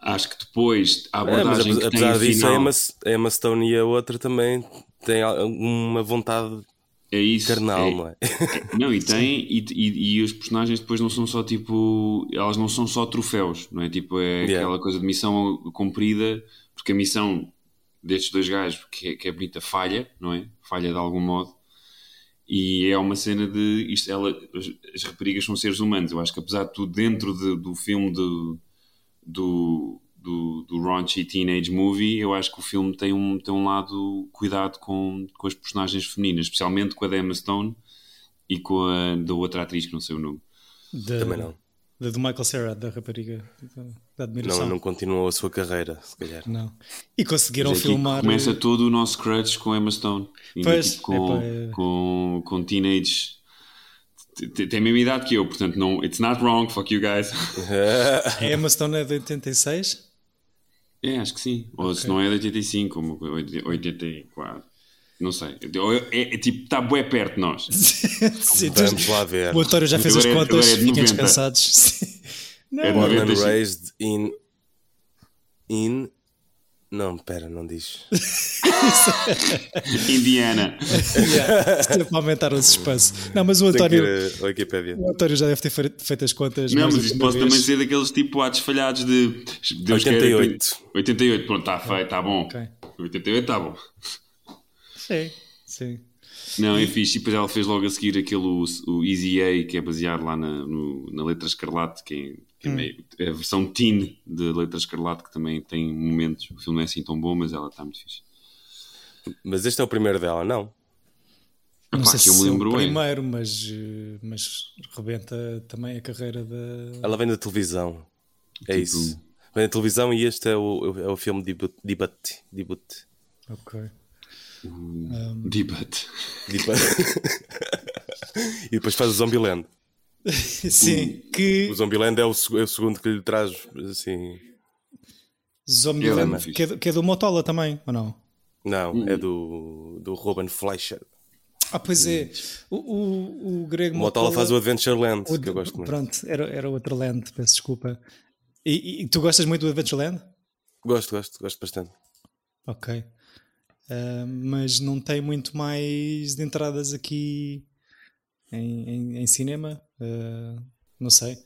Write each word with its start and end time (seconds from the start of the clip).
Acho 0.00 0.30
que 0.30 0.46
depois 0.46 1.06
a 1.12 1.20
abordagem 1.20 1.72
é, 1.72 1.74
mas, 1.74 1.84
apesar 1.84 2.12
que 2.14 2.18
tem 2.20 2.28
disso, 2.28 2.46
final... 2.46 2.70
a 3.04 3.10
Emma 3.10 3.30
Stone 3.30 3.70
e 3.70 3.76
a 3.76 3.84
outra 3.84 4.18
também 4.18 4.64
têm 5.04 5.22
uma 5.26 6.02
vontade 6.02 6.64
é 7.12 7.20
isso. 7.20 7.48
Carnal, 7.48 7.86
é, 7.86 7.94
não 7.94 8.08
é? 8.08 8.16
é 8.22 8.76
não, 8.78 8.94
e 8.94 9.00
tem, 9.04 9.46
e, 9.50 9.62
e, 9.70 10.16
e, 10.16 10.22
os 10.22 10.32
personagens 10.32 10.80
depois 10.80 11.02
não 11.02 11.10
são 11.10 11.26
só 11.26 11.42
tipo. 11.42 12.26
Elas 12.32 12.56
não 12.56 12.66
são 12.66 12.86
só 12.86 13.04
troféus, 13.04 13.68
não 13.70 13.82
é? 13.82 13.90
Tipo, 13.90 14.20
é 14.20 14.44
yeah. 14.44 14.56
aquela 14.56 14.78
coisa 14.78 14.98
de 14.98 15.04
missão 15.04 15.58
cumprida, 15.74 16.42
porque 16.74 16.92
a 16.92 16.94
missão 16.94 17.52
destes 18.06 18.30
dois 18.30 18.48
gajos, 18.48 18.86
que 18.90 19.08
é, 19.08 19.16
que 19.16 19.28
é 19.28 19.32
bonita, 19.32 19.60
falha, 19.60 20.10
não 20.20 20.32
é? 20.32 20.48
Falha 20.62 20.90
de 20.90 20.96
algum 20.96 21.20
modo. 21.20 21.54
E 22.48 22.86
é 22.86 22.96
uma 22.96 23.16
cena 23.16 23.46
de. 23.46 23.86
Isto, 23.92 24.10
ela, 24.10 24.30
as, 24.54 24.70
as 24.94 25.02
raparigas 25.02 25.44
são 25.44 25.56
seres 25.56 25.80
humanos. 25.80 26.12
Eu 26.12 26.20
acho 26.20 26.32
que 26.32 26.40
apesar 26.40 26.64
de 26.64 26.72
tudo, 26.72 26.92
dentro 26.92 27.36
de, 27.36 27.56
do 27.56 27.74
filme 27.74 28.12
de, 28.12 28.58
do, 29.26 30.00
do, 30.16 30.64
do 30.68 30.80
raunchy 30.80 31.24
teenage 31.24 31.72
movie, 31.72 32.18
eu 32.18 32.32
acho 32.32 32.52
que 32.52 32.60
o 32.60 32.62
filme 32.62 32.96
tem 32.96 33.12
um, 33.12 33.38
tem 33.38 33.52
um 33.52 33.64
lado 33.64 34.28
cuidado 34.32 34.78
com, 34.78 35.26
com 35.36 35.46
as 35.48 35.54
personagens 35.54 36.06
femininas, 36.06 36.46
especialmente 36.46 36.94
com 36.94 37.04
a 37.04 37.08
da 37.08 37.18
Emma 37.18 37.34
Stone 37.34 37.76
e 38.48 38.60
com 38.60 38.86
a 38.86 39.16
da 39.16 39.34
outra 39.34 39.62
atriz 39.62 39.86
que 39.86 39.92
não 39.92 40.00
sei 40.00 40.14
o 40.14 40.20
nome. 40.20 40.40
De, 40.92 41.18
Também 41.18 41.38
não. 41.38 41.65
Da 41.98 42.10
do 42.10 42.18
Michael 42.18 42.44
Cera, 42.44 42.74
da 42.74 42.90
rapariga 42.90 43.42
da 44.16 44.24
admiração. 44.24 44.60
Não, 44.60 44.70
não 44.70 44.78
continuou 44.78 45.28
a 45.28 45.32
sua 45.32 45.48
carreira, 45.48 45.98
se 46.02 46.14
calhar. 46.16 46.42
Não. 46.46 46.70
E 47.16 47.24
conseguiram 47.24 47.72
é 47.72 47.74
filmar. 47.74 48.20
Começa 48.20 48.52
todo 48.52 48.86
o 48.86 48.90
nosso 48.90 49.16
crush 49.18 49.56
com 49.56 49.74
Emma 49.74 49.90
Stone. 49.90 50.28
Pois, 50.62 50.96
tipo, 50.96 51.02
com, 51.04 51.36
é... 51.40 51.70
com, 51.72 52.42
com 52.44 52.62
teenage 52.62 53.36
tem 54.68 54.78
a 54.78 54.82
mesma 54.82 54.98
idade 54.98 55.26
que 55.26 55.34
eu, 55.34 55.46
portanto, 55.46 55.78
não, 55.78 56.04
it's 56.04 56.18
not 56.18 56.42
wrong, 56.42 56.70
fuck 56.70 56.92
you 56.92 57.00
guys. 57.00 57.32
a 58.38 58.44
Emma 58.52 58.68
Stone 58.68 58.96
é 58.96 59.04
de 59.04 59.14
86? 59.14 60.06
É, 61.02 61.18
acho 61.18 61.34
que 61.34 61.40
sim. 61.40 61.70
Ou 61.76 61.86
okay. 61.86 62.02
se 62.02 62.08
não 62.08 62.20
é 62.20 62.24
de 62.24 62.32
85, 62.32 62.94
como 62.94 63.18
84. 63.22 64.75
Não 65.18 65.32
sei. 65.32 65.48
É, 65.48 66.18
é, 66.18 66.34
é 66.34 66.38
tipo, 66.38 66.64
está 66.64 66.80
bem 66.80 67.08
perto 67.08 67.34
de 67.34 67.40
nós. 67.40 67.66
sim, 67.72 68.70
Vamos 68.70 69.08
lá 69.08 69.24
ver. 69.24 69.54
O 69.54 69.60
António 69.60 69.86
já 69.86 69.98
fez 69.98 70.16
as 70.16 70.26
é- 70.26 70.34
contas, 70.34 70.68
é, 70.72 70.76
fiquem 70.76 71.04
descansados. 71.04 72.00
Não. 72.70 72.84
É 72.84 72.92
Born 72.92 73.16
and 73.16 73.34
raised 73.42 73.92
in. 73.98 74.30
In. 75.68 76.08
Não, 76.90 77.16
pera, 77.18 77.48
não 77.48 77.66
diz. 77.66 78.04
Indiana. 80.08 80.78
yeah, 81.16 82.04
para 82.04 82.18
aumentar 82.18 82.52
o 82.52 82.62
suspense. 82.62 83.12
Não, 83.34 83.44
mas 83.44 83.60
o 83.60 83.66
António. 83.66 84.04
O 84.04 85.10
António 85.10 85.36
já 85.36 85.46
deve 85.46 85.60
ter 85.60 85.70
feito 85.70 86.24
as 86.24 86.32
contas. 86.32 86.72
Não, 86.72 86.84
mas 86.84 87.04
isto 87.04 87.18
pode 87.18 87.38
vez. 87.38 87.44
também 87.44 87.60
ser 87.60 87.78
daqueles 87.78 88.10
tipo 88.12 88.40
atos 88.40 88.60
falhados 88.60 89.04
de. 89.04 89.44
Deus 89.80 90.04
88. 90.04 90.64
Quer, 90.64 90.98
88, 90.98 91.46
pronto, 91.46 91.60
está 91.60 91.80
feito, 91.80 92.04
está 92.04 92.22
bom. 92.22 92.42
Okay. 92.42 92.68
88 92.98 93.40
está 93.40 93.58
bom. 93.58 93.76
Sim, 95.06 95.30
sim. 95.64 96.00
Não, 96.58 96.76
é 96.76 96.86
fixe. 96.86 97.16
E 97.16 97.18
depois 97.20 97.34
ela 97.36 97.48
fez 97.48 97.66
logo 97.66 97.86
a 97.86 97.90
seguir 97.90 98.16
aquele 98.18 98.42
o, 98.42 98.64
o 98.88 99.04
Easy 99.04 99.40
A, 99.42 99.66
que 99.66 99.76
é 99.76 99.80
baseado 99.80 100.24
lá 100.24 100.36
na, 100.36 100.66
no, 100.66 101.10
na 101.12 101.24
letra 101.24 101.46
escarlate, 101.46 102.02
que 102.04 102.14
é 102.14 102.36
Que 102.60 102.68
é, 102.68 102.70
meio, 102.72 103.04
é 103.18 103.28
a 103.28 103.32
versão 103.32 103.66
teen 103.66 104.18
de 104.26 104.52
Letra 104.52 104.78
Escarlate, 104.78 105.22
que 105.24 105.32
também 105.32 105.60
tem 105.62 105.92
momentos. 105.94 106.50
O 106.50 106.58
filme 106.58 106.76
não 106.76 106.80
é 106.82 106.84
assim 106.84 107.02
tão 107.02 107.18
bom, 107.20 107.34
mas 107.34 107.52
ela 107.52 107.68
está 107.68 107.84
muito 107.84 108.00
fixe. 108.02 108.22
Mas 109.44 109.64
este 109.66 109.80
é 109.80 109.84
o 109.84 109.88
primeiro 109.88 110.18
dela, 110.18 110.44
não? 110.44 110.72
Não 111.92 112.00
Epá, 112.00 112.10
sei 112.10 112.20
que 112.20 112.28
eu 112.28 112.32
se 112.34 112.42
me 112.42 112.48
é 112.48 112.50
o 112.50 112.52
lembro 112.52 112.72
primeiro, 112.72 113.22
mas, 113.22 113.70
eh, 113.72 114.18
mas 114.22 114.74
rebenta 114.96 115.64
também 115.68 115.96
a 115.96 116.00
carreira 116.00 116.44
da. 116.44 116.56
Ela 117.02 117.16
vem 117.16 117.26
da 117.28 117.36
televisão. 117.36 118.04
É 118.62 118.72
Tipo- 118.72 118.78
isso. 118.82 119.20
Vem 119.54 119.64
da 119.64 119.68
televisão 119.70 120.12
e 120.12 120.24
este 120.24 120.48
é 120.48 120.56
o, 120.56 120.98
é 120.98 121.08
o 121.08 121.16
filme 121.16 121.42
debut. 121.42 121.72
debut, 121.82 122.12
debut. 122.52 122.82
Ok. 123.48 123.88
Debut. 125.44 125.96
debut. 126.48 126.78
e 128.66 128.70
depois 128.70 128.94
faz 128.94 129.10
o 129.10 129.14
Zombieland. 129.14 129.66
Sim, 130.28 131.20
que 131.32 131.68
O 131.70 131.74
Zombieland 131.74 132.20
é 132.20 132.24
o, 132.24 132.30
é 132.30 132.62
o 132.62 132.66
segundo 132.66 133.00
que 133.00 133.08
lhe 133.08 133.22
traz 133.22 133.52
assim. 133.90 134.38
Zombieland, 135.68 136.34
É, 136.48 136.52
que, 136.52 136.62
é 136.62 136.66
do, 136.66 136.78
que 136.78 136.88
é 136.88 136.92
do 136.92 137.02
Motola 137.02 137.42
também, 137.42 137.80
ou 137.86 137.92
não? 137.92 138.14
Não, 138.64 138.92
Hum. 138.94 139.08
é 139.08 139.16
do, 139.16 139.98
do 140.02 140.14
Ruben 140.14 140.48
Fleischer. 140.48 141.00
Ah, 141.72 141.78
pois 141.80 142.06
é. 142.06 142.30
O, 142.70 142.76
o, 142.76 143.62
o 143.64 143.66
Greg 143.66 143.94
O 143.94 143.98
Motola 143.98 144.30
faz 144.32 144.50
o 144.50 144.56
Adventureland, 144.56 145.24
o- 145.28 145.40
que 145.40 145.48
eu 145.48 145.54
gosto 145.54 145.76
muito. 145.76 145.88
Pronto, 145.88 146.18
era, 146.26 146.44
era 146.48 146.68
outra 146.70 146.94
land, 146.94 147.32
peço 147.32 147.54
desculpa. 147.54 148.00
E, 148.64 149.02
e 149.02 149.08
tu 149.08 149.20
gostas 149.20 149.46
muito 149.46 149.62
do 149.62 149.68
Adventureland? 149.68 150.22
Gosto, 150.84 151.16
gosto, 151.16 151.38
gosto 151.40 151.60
bastante. 151.60 151.90
Ok. 152.66 153.04
Ah, 153.88 154.24
mas 154.26 154.80
não 154.80 155.00
tem 155.00 155.20
muito 155.20 155.56
mais 155.56 156.34
de 156.34 156.42
entradas 156.42 156.92
aqui 156.92 157.64
em, 158.52 158.88
em, 158.88 159.16
em 159.18 159.26
cinema? 159.26 159.80
Ah, 160.00 160.56
não 160.98 161.10
sei. 161.10 161.38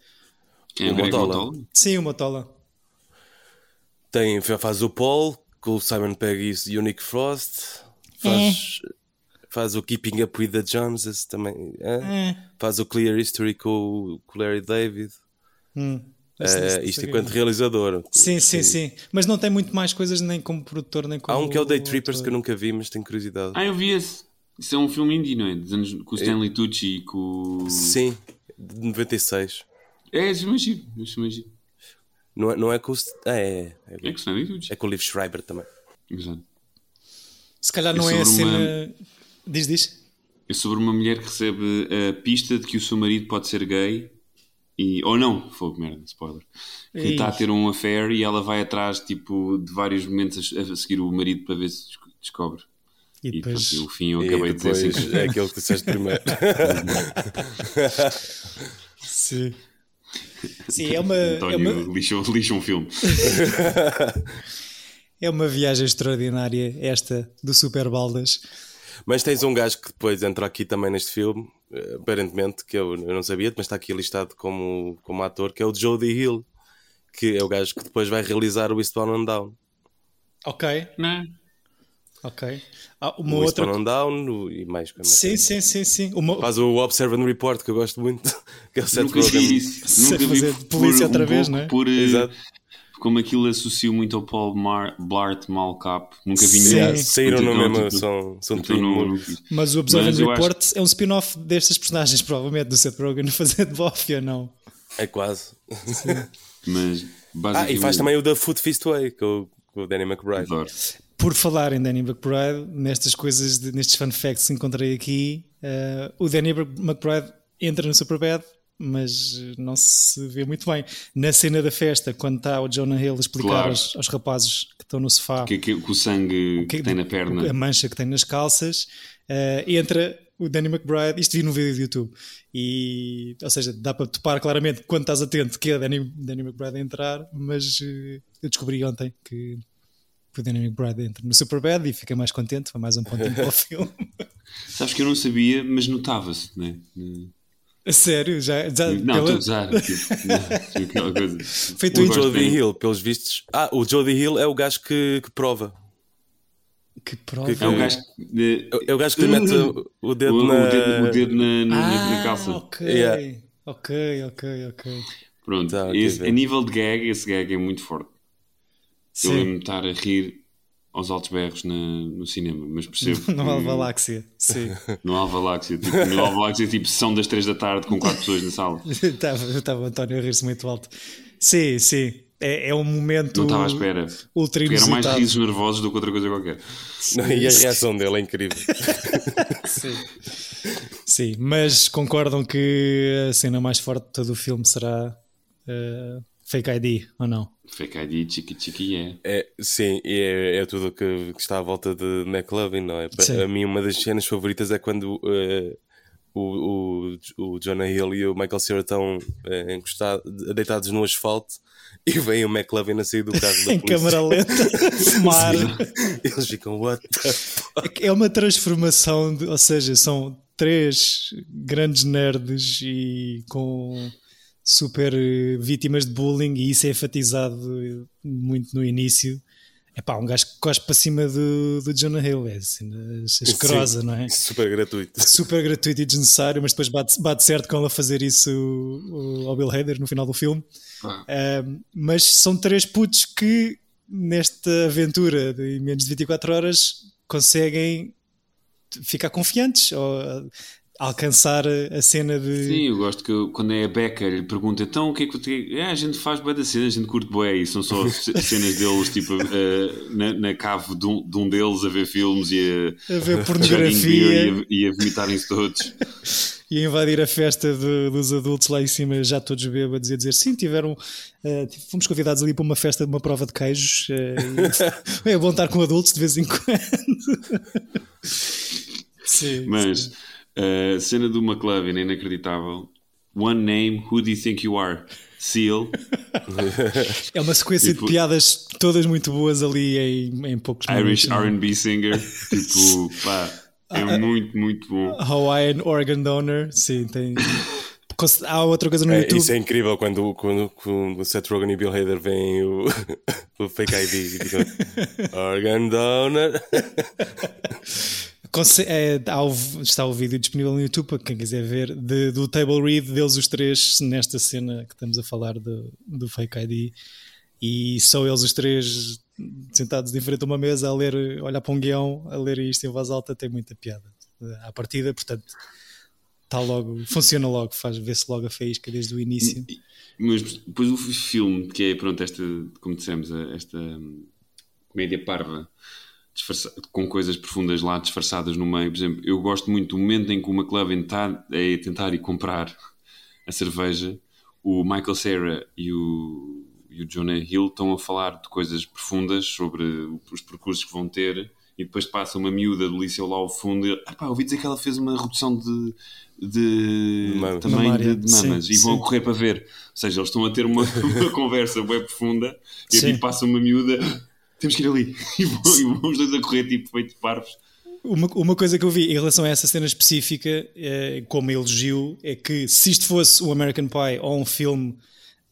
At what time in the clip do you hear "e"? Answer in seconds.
6.69-6.79, 26.97-27.01, 44.83-45.05, 48.11-48.23, 53.23-53.29, 53.29-53.33, 54.23-54.29, 84.51-84.65, 107.71-107.77, 132.55-133.37, 141.89-141.93, 187.39-187.47, 208.15-208.27, 212.07-212.19, 222.83-223.45, 226.55-226.71, 236.01-236.07, 257.63-257.67, 262.51-262.95, 264.45-264.51, 264.69-264.87, 266.71-266.85, 270.11-270.15, 301.73-301.77, 304.15-304.39, 317.63-318.01, 345.77-345.93, 346.91-347.03, 351.81-351.85, 353.87-354.03, 358.75-358.77, 362.93-362.99, 365.39-365.45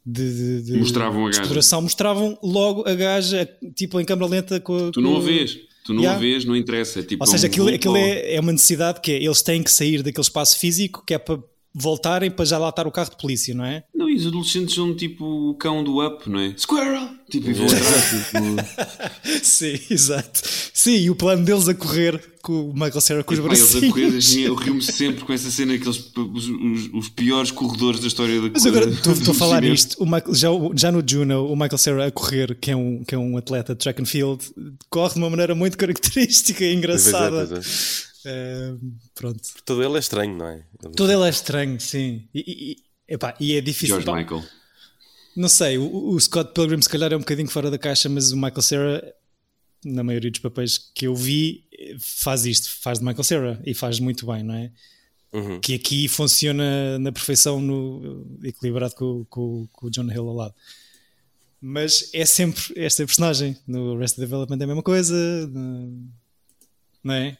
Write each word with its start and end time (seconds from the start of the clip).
de, 0.05 0.63
de, 0.63 0.73
de 0.73 0.79
mostravam 0.79 1.27
a 1.27 1.31
exploração, 1.31 1.83
mostravam 1.83 2.39
logo 2.43 2.89
a 2.89 2.95
gaja, 2.95 3.49
tipo, 3.75 3.99
em 4.01 4.05
câmera 4.05 4.31
lenta 4.31 4.61
com 4.61 4.91
Tu 4.91 5.01
não 5.01 5.17
a 5.17 5.21
vês. 5.21 5.59
Tu 5.85 5.95
não 5.95 6.03
yeah. 6.03 6.21
vês, 6.21 6.45
não 6.45 6.55
interessa. 6.55 7.01
É 7.01 7.03
tipo 7.03 7.23
Ou 7.23 7.27
seja, 7.27 7.47
um 7.47 7.51
aquilo, 7.51 7.69
aquilo 7.69 7.97
é, 7.97 8.35
é, 8.35 8.41
uma 8.41 8.53
necessidade 8.53 9.01
que 9.01 9.13
é, 9.13 9.23
eles 9.23 9.43
têm 9.43 9.63
que 9.63 9.71
sair 9.71 10.03
daquele 10.03 10.23
espaço 10.23 10.59
físico 10.59 11.03
que 11.07 11.15
é 11.15 11.19
para 11.19 11.39
voltarem 11.81 12.31
para 12.31 12.45
já 12.45 12.59
lá 12.59 12.69
estar 12.69 12.87
o 12.87 12.91
carro 12.91 13.11
de 13.11 13.17
polícia, 13.17 13.55
não 13.55 13.65
é? 13.65 13.85
Não, 13.95 14.09
e 14.09 14.17
os 14.17 14.27
adolescentes 14.27 14.75
são 14.75 14.95
tipo 14.95 15.25
o 15.51 15.55
cão 15.55 15.85
do 15.85 16.05
up, 16.05 16.29
não 16.29 16.41
é? 16.41 16.55
Squirrel! 16.57 17.09
Tipo, 17.31 17.51
e 17.51 17.53
vão 17.53 17.67
atrás. 17.67 18.11
tipo... 18.31 19.45
Sim, 19.45 19.79
exato. 19.91 20.41
Sim, 20.73 20.97
e 20.97 21.11
o 21.11 21.15
plano 21.15 21.45
deles 21.45 21.69
a 21.69 21.75
correr 21.75 22.23
com 22.41 22.71
o 22.71 22.73
Michael 22.73 23.01
Cera 23.01 23.25
com 23.25 23.35
os 23.35 23.41
braços. 23.41 23.75
Eles 23.75 23.91
a 23.91 23.93
correr, 23.93 24.17
assim, 24.17 24.41
eu 24.41 24.55
rio-me 24.55 24.83
sempre 24.83 25.25
com 25.25 25.33
essa 25.33 25.51
cena, 25.51 25.75
aqueles 25.75 26.11
os, 26.17 26.49
os, 26.49 26.91
os, 26.95 27.09
piores 27.11 27.51
corredores 27.51 28.01
da 28.01 28.07
história 28.07 28.41
da 28.41 28.49
Mas 28.51 28.65
agora 28.65 28.89
estou 28.89 29.33
a 29.33 29.35
falar 29.35 29.63
isto, 29.65 30.03
o 30.03 30.07
Michael, 30.07 30.35
já, 30.35 30.49
já 30.75 30.93
no 30.93 31.03
Juno, 31.07 31.47
o 31.47 31.55
Michael 31.55 31.79
Cera 31.79 32.07
a 32.07 32.11
correr, 32.11 32.57
que 32.59 32.71
é, 32.71 32.77
um, 32.77 33.05
que 33.05 33.15
é 33.15 33.19
um 33.19 33.37
atleta 33.37 33.75
de 33.75 33.81
track 33.81 34.01
and 34.01 34.07
field, 34.07 34.43
corre 34.89 35.13
de 35.13 35.19
uma 35.19 35.29
maneira 35.29 35.55
muito 35.55 35.77
característica 35.77 36.65
e 36.65 36.75
engraçada. 36.75 37.49
É, 37.55 37.59
é. 37.59 38.08
Uh, 38.29 38.93
pronto. 39.15 39.41
Todo 39.65 39.83
ele 39.83 39.97
é 39.97 39.99
estranho, 39.99 40.37
não 40.37 40.47
é? 40.47 40.65
Todo 40.95 41.11
ele 41.11 41.25
é 41.25 41.31
estranho, 41.31 41.81
sim. 41.81 42.29
E, 42.35 42.77
e, 43.09 43.15
epá, 43.15 43.35
e 43.41 43.55
é 43.55 43.61
difícil. 43.61 44.01
George 44.01 44.23
Michael. 44.23 44.45
Não 45.35 45.49
sei, 45.49 45.79
o, 45.79 46.11
o, 46.11 46.21
Scott 46.21 46.53
Pilgrim 46.53 46.83
se 46.83 46.89
calhar 46.89 47.13
é 47.13 47.17
um 47.17 47.21
bocadinho 47.21 47.49
fora 47.49 47.71
da 47.71 47.79
caixa, 47.79 48.09
mas 48.09 48.33
o 48.33 48.37
Michael 48.37 48.63
Cera, 48.63 49.15
na 49.85 50.03
maioria 50.03 50.31
dos 50.31 50.41
papéis 50.41 50.79
que 50.79 51.07
eu 51.07 51.15
vi, 51.15 51.65
faz 52.01 52.45
isto, 52.45 52.69
faz 52.81 52.99
de 52.99 53.05
Michael 53.05 53.25
Cera 53.25 53.63
e 53.65 53.73
faz 53.73 54.01
muito 54.01 54.27
bem, 54.27 54.43
não 54.43 54.55
é? 54.55 54.73
Uhum. 55.33 55.61
Que 55.61 55.75
aqui 55.75 56.09
funciona 56.09 56.99
na 56.99 57.13
perfeição, 57.13 57.61
no, 57.61 58.27
equilibrado 58.43 58.95
com, 58.95 59.25
com, 59.27 59.69
com 59.73 59.87
o 59.87 59.91
John 59.91 60.11
Hill 60.11 60.29
ao 60.29 60.35
lado. 60.35 60.55
Mas 61.61 62.11
é 62.15 62.25
sempre 62.25 62.63
esta 62.77 63.05
personagem. 63.05 63.57
No 63.67 63.97
Arrested 63.97 64.21
Development 64.21 64.59
é 64.61 64.65
a 64.65 64.67
mesma 64.67 64.83
coisa, 64.83 65.15
não 67.03 67.15
é? 67.15 67.39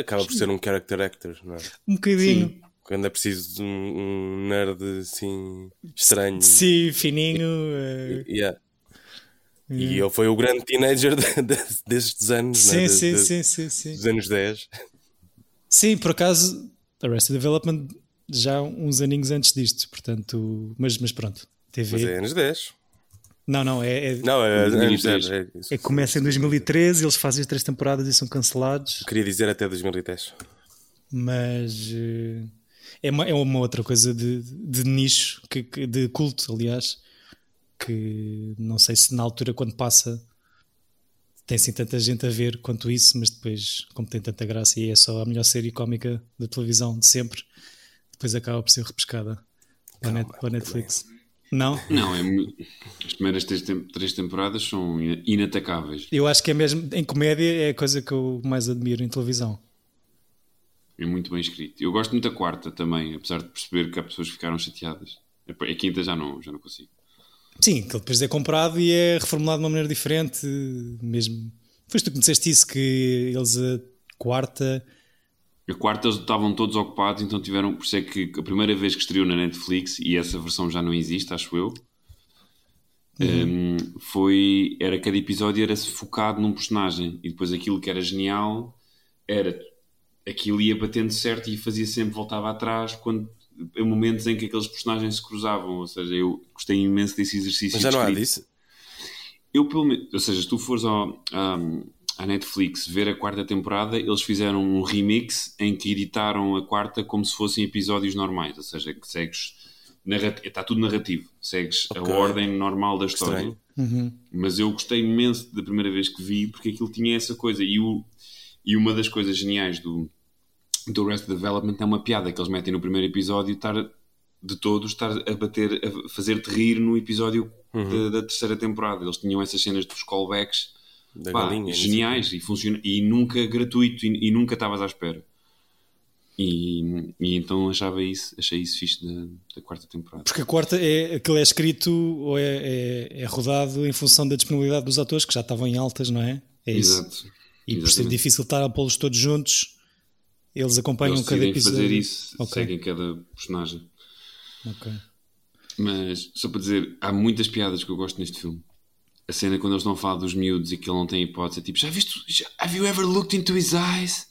Acaba 0.00 0.24
por 0.24 0.32
ser 0.32 0.48
um 0.48 0.58
character 0.62 1.00
actor, 1.00 1.36
não 1.44 1.54
é? 1.54 1.58
Um 1.86 1.94
bocadinho. 1.94 2.48
Sim. 2.48 2.60
Quando 2.82 3.06
é 3.06 3.10
preciso 3.10 3.56
de 3.56 3.62
um, 3.62 3.66
um 3.66 4.48
nerd 4.48 4.82
assim 5.00 5.70
estranho. 5.96 6.42
Sim, 6.42 6.92
fininho. 6.92 7.46
Uh... 7.46 8.28
Yeah. 8.28 8.58
E 9.70 9.98
ele 9.98 10.10
foi 10.10 10.28
o 10.28 10.36
grande 10.36 10.64
teenager 10.64 11.16
de, 11.16 11.42
de, 11.42 11.56
destes 11.86 12.30
anos, 12.30 12.58
sim, 12.58 12.82
né? 12.82 12.88
sim, 12.88 13.12
de, 13.12 13.18
sim, 13.18 13.42
sim, 13.42 13.68
sim, 13.70 13.92
dos 13.92 14.06
anos 14.06 14.28
10. 14.28 14.68
Sim, 15.70 15.96
por 15.96 16.10
acaso, 16.10 16.70
Arrested 17.02 17.36
Development 17.36 17.88
já 18.30 18.60
uns 18.60 19.00
aninhos 19.00 19.30
antes 19.30 19.52
disto, 19.52 19.88
portanto, 19.88 20.74
mas, 20.78 20.98
mas 20.98 21.12
pronto, 21.12 21.48
TV. 21.72 21.92
Mas 21.92 22.04
é 22.04 22.18
anos 22.18 22.34
10. 22.34 22.74
Não, 23.46 23.62
não, 23.62 23.82
é. 23.82 24.12
é 24.12 24.16
não, 24.16 24.44
é, 24.44 24.70
10. 24.70 25.04
É, 25.30 25.46
é, 25.72 25.78
começa 25.78 26.18
em 26.18 26.22
2013, 26.22 27.04
eles 27.04 27.16
fazem 27.16 27.42
as 27.42 27.46
três 27.46 27.62
temporadas 27.62 28.06
e 28.08 28.12
são 28.12 28.26
cancelados. 28.26 29.04
queria 29.06 29.24
dizer 29.24 29.48
até 29.48 29.68
2010. 29.68 30.32
Mas. 31.12 31.90
Uh 31.92 32.48
é 33.02 33.10
uma, 33.10 33.24
é 33.24 33.34
uma 33.34 33.58
outra 33.58 33.82
coisa 33.82 34.14
de, 34.14 34.40
de 34.42 34.84
nicho, 34.84 35.42
que, 35.50 35.62
que, 35.62 35.86
de 35.86 36.08
culto, 36.08 36.50
aliás, 36.52 36.98
que 37.78 38.54
não 38.58 38.78
sei 38.78 38.96
se 38.96 39.14
na 39.14 39.22
altura, 39.22 39.52
quando 39.52 39.74
passa, 39.74 40.22
tem 41.46 41.56
assim 41.56 41.70
tanta 41.70 41.98
gente 41.98 42.26
a 42.26 42.30
ver 42.30 42.62
quanto 42.62 42.90
isso, 42.90 43.18
mas 43.18 43.28
depois, 43.28 43.86
como 43.92 44.08
tem 44.08 44.22
tanta 44.22 44.46
graça 44.46 44.80
e 44.80 44.90
é 44.90 44.96
só 44.96 45.20
a 45.20 45.26
melhor 45.26 45.44
série 45.44 45.70
cómica 45.70 46.22
da 46.38 46.48
televisão 46.48 46.98
de 46.98 47.06
sempre, 47.06 47.42
depois 48.12 48.34
acaba 48.34 48.62
por 48.62 48.70
ser 48.70 48.84
repescada 48.84 49.38
para, 50.00 50.24
para 50.24 50.50
Netflix. 50.50 51.04
Não? 51.54 51.80
Não, 51.88 52.16
é, 52.16 52.20
as 53.06 53.12
primeiras 53.12 53.44
três, 53.44 53.62
três 53.92 54.12
temporadas 54.12 54.64
são 54.64 55.00
inatacáveis. 55.24 56.08
Eu 56.10 56.26
acho 56.26 56.42
que 56.42 56.50
é 56.50 56.54
mesmo, 56.54 56.88
em 56.92 57.04
comédia, 57.04 57.44
é 57.44 57.68
a 57.68 57.74
coisa 57.74 58.02
que 58.02 58.10
eu 58.10 58.42
mais 58.44 58.68
admiro 58.68 59.04
em 59.04 59.08
televisão. 59.08 59.56
É 60.98 61.06
muito 61.06 61.30
bem 61.30 61.40
escrito. 61.40 61.80
Eu 61.80 61.92
gosto 61.92 62.10
muito 62.10 62.28
da 62.28 62.34
quarta 62.34 62.72
também, 62.72 63.14
apesar 63.14 63.38
de 63.38 63.48
perceber 63.48 63.92
que 63.92 64.00
há 64.00 64.02
pessoas 64.02 64.26
que 64.26 64.34
ficaram 64.34 64.58
chateadas. 64.58 65.18
A 65.48 65.74
quinta 65.74 66.02
já 66.02 66.16
não, 66.16 66.42
já 66.42 66.50
não 66.50 66.58
consigo. 66.58 66.88
Sim, 67.60 67.82
que 67.82 67.98
depois 67.98 68.20
é 68.20 68.26
comprado 68.26 68.80
e 68.80 68.90
é 68.90 69.18
reformulado 69.20 69.60
de 69.60 69.64
uma 69.64 69.70
maneira 69.70 69.88
diferente. 69.88 70.44
Mesmo. 71.00 71.52
Foi 71.86 72.00
tu 72.00 72.10
que 72.10 72.16
me 72.16 72.20
disseste 72.20 72.50
isso, 72.50 72.66
que 72.66 73.32
eles 73.32 73.56
a 73.56 73.78
quarta. 74.18 74.84
A 75.68 75.74
quarta 75.74 76.08
eles 76.08 76.18
estavam 76.18 76.54
todos 76.54 76.76
ocupados, 76.76 77.22
então 77.22 77.40
tiveram. 77.40 77.74
Por 77.74 77.84
isso 77.84 77.96
é 77.96 78.02
que 78.02 78.30
a 78.38 78.42
primeira 78.42 78.74
vez 78.74 78.94
que 78.94 79.00
estreou 79.00 79.24
na 79.24 79.34
Netflix, 79.34 79.98
e 79.98 80.16
essa 80.16 80.38
versão 80.38 80.70
já 80.70 80.82
não 80.82 80.92
existe, 80.92 81.32
acho 81.32 81.56
eu. 81.56 81.72
Um, 83.20 83.76
foi, 84.00 84.76
era 84.80 84.98
cada 84.98 85.16
episódio 85.16 85.62
era 85.62 85.76
focado 85.76 86.40
num 86.40 86.52
personagem 86.52 87.20
e 87.22 87.30
depois 87.30 87.52
aquilo 87.52 87.80
que 87.80 87.88
era 87.88 88.00
genial 88.00 88.76
era 89.28 89.56
aquilo 90.26 90.60
ia 90.60 90.76
batendo 90.76 91.12
certo 91.12 91.48
e 91.48 91.56
fazia 91.56 91.86
sempre, 91.86 92.12
voltava 92.12 92.50
atrás 92.50 92.96
quando, 92.96 93.30
em 93.76 93.86
momentos 93.86 94.26
em 94.26 94.36
que 94.36 94.46
aqueles 94.46 94.66
personagens 94.66 95.16
se 95.16 95.22
cruzavam. 95.22 95.78
Ou 95.78 95.86
seja, 95.86 96.14
eu 96.14 96.44
gostei 96.52 96.78
imenso 96.78 97.16
desse 97.16 97.36
exercício. 97.36 97.76
Mas 97.76 97.82
já 97.82 97.90
não 97.90 98.00
há 98.00 98.10
disso? 98.10 98.44
Eu, 99.52 99.68
pelo 99.68 99.84
menos, 99.84 100.12
ou 100.12 100.18
seja, 100.18 100.42
se 100.42 100.48
tu 100.48 100.58
fores 100.58 100.84
ao, 100.84 101.22
um, 101.32 101.84
à 102.18 102.26
Netflix 102.26 102.86
ver 102.86 103.08
a 103.08 103.14
quarta 103.14 103.44
temporada, 103.44 103.98
eles 103.98 104.22
fizeram 104.22 104.62
um 104.62 104.82
remix 104.82 105.54
em 105.58 105.74
que 105.74 105.92
editaram 105.92 106.56
a 106.56 106.66
quarta 106.66 107.02
como 107.02 107.24
se 107.24 107.34
fossem 107.34 107.64
episódios 107.64 108.14
normais, 108.14 108.56
ou 108.56 108.62
seja, 108.62 108.94
que 108.94 109.06
segues. 109.06 109.54
Está 110.44 110.62
tudo 110.62 110.80
narrativo, 110.80 111.30
segues 111.40 111.90
okay. 111.90 112.12
a 112.12 112.16
ordem 112.16 112.46
normal 112.46 112.98
da 112.98 113.06
história. 113.06 113.56
Uhum. 113.74 114.12
Mas 114.30 114.58
eu 114.58 114.70
gostei 114.70 115.00
imenso 115.00 115.54
da 115.54 115.62
primeira 115.62 115.90
vez 115.90 116.10
que 116.10 116.22
vi 116.22 116.46
porque 116.46 116.68
aquilo 116.68 116.92
tinha 116.92 117.16
essa 117.16 117.34
coisa. 117.34 117.64
E, 117.64 117.80
o, 117.80 118.04
e 118.64 118.76
uma 118.76 118.92
das 118.92 119.08
coisas 119.08 119.34
geniais 119.36 119.78
do, 119.78 120.10
do 120.88 121.06
Rest 121.06 121.26
Development 121.26 121.76
é 121.80 121.84
uma 121.86 122.04
piada 122.04 122.30
que 122.30 122.38
eles 122.38 122.50
metem 122.50 122.70
no 122.70 122.80
primeiro 122.80 123.06
episódio 123.06 123.54
estar 123.54 123.74
de 124.42 124.56
todos 124.56 124.90
estar 124.90 125.10
a 125.10 125.34
bater, 125.34 125.80
a 125.82 126.08
fazer-te 126.10 126.50
rir 126.50 126.78
no 126.78 126.98
episódio 126.98 127.50
uhum. 127.72 128.10
da, 128.10 128.20
da, 128.20 128.26
terceira 128.26 128.54
temporada. 128.54 129.02
Eles 129.02 129.16
tinham 129.16 129.40
essas 129.40 129.62
cenas 129.62 129.86
dos 129.86 130.02
callbacks 130.02 130.74
pá, 131.32 131.46
galinha, 131.46 131.72
geniais 131.72 132.32
e, 132.32 132.40
funciona, 132.40 132.80
e 132.82 133.00
nunca 133.00 133.44
gratuito 133.46 134.04
e, 134.06 134.28
e 134.28 134.30
nunca 134.30 134.54
estavas 134.54 134.80
à 134.80 134.86
espera. 134.86 135.24
E, 136.36 137.14
e, 137.20 137.36
então 137.36 137.70
achava 137.70 138.02
isso, 138.02 138.34
achei 138.36 138.60
isso 138.60 138.78
fixe 138.78 139.06
da, 139.06 139.26
da, 139.54 139.62
quarta 139.62 139.86
temporada. 139.86 140.24
Porque 140.24 140.42
a 140.42 140.44
quarta 140.44 140.76
é 140.76 141.14
aquilo 141.14 141.36
é 141.36 141.42
escrito 141.42 141.92
ou 141.92 142.36
é, 142.36 142.42
é, 142.42 143.20
é, 143.20 143.24
rodado 143.24 143.86
em 143.86 143.92
função 143.92 144.26
da 144.26 144.34
disponibilidade 144.34 144.84
dos 144.84 144.98
atores 144.98 145.24
que 145.24 145.32
já 145.32 145.42
estavam 145.42 145.68
em 145.68 145.76
altas, 145.76 146.10
não 146.10 146.20
é? 146.20 146.42
É 146.66 146.72
isso. 146.72 147.00
Exato. 147.00 147.32
E 147.66 147.76
por 147.76 147.88
ser 147.88 148.06
difícil 148.08 148.42
estar 148.42 148.62
a 148.62 148.68
pô-los 148.68 148.96
todos 148.96 149.16
juntos, 149.16 149.76
eles 150.54 150.76
acompanham 150.76 151.14
eles 151.14 151.26
cada 151.26 151.44
episódio. 151.44 151.78
fazer 151.78 151.92
isso, 151.92 152.34
okay. 152.38 152.62
seguem 152.62 152.78
cada 152.78 153.16
personagem. 153.34 153.88
Ok. 154.66 154.92
Mas 155.78 156.30
só 156.34 156.48
para 156.48 156.60
dizer, 156.60 156.96
há 157.00 157.12
muitas 157.12 157.48
piadas 157.48 157.84
que 157.84 157.90
eu 157.90 157.96
gosto 157.96 158.18
neste 158.18 158.40
filme. 158.40 158.62
A 159.26 159.32
cena 159.32 159.58
quando 159.58 159.72
eles 159.72 159.80
estão 159.80 159.92
a 159.92 159.96
falar 159.96 160.16
dos 160.16 160.34
miúdos 160.34 160.70
e 160.70 160.76
que 160.76 160.90
ele 160.90 160.98
não 160.98 161.06
tem 161.06 161.22
hipótese, 161.22 161.60
é 161.60 161.62
tipo, 161.62 161.78
já 161.78 161.88
viste? 161.88 162.22
Já, 162.26 162.46
have 162.58 162.76
you 162.76 162.86
ever 162.86 163.06
looked 163.06 163.34
into 163.34 163.56
his 163.56 163.72
eyes? 163.72 164.26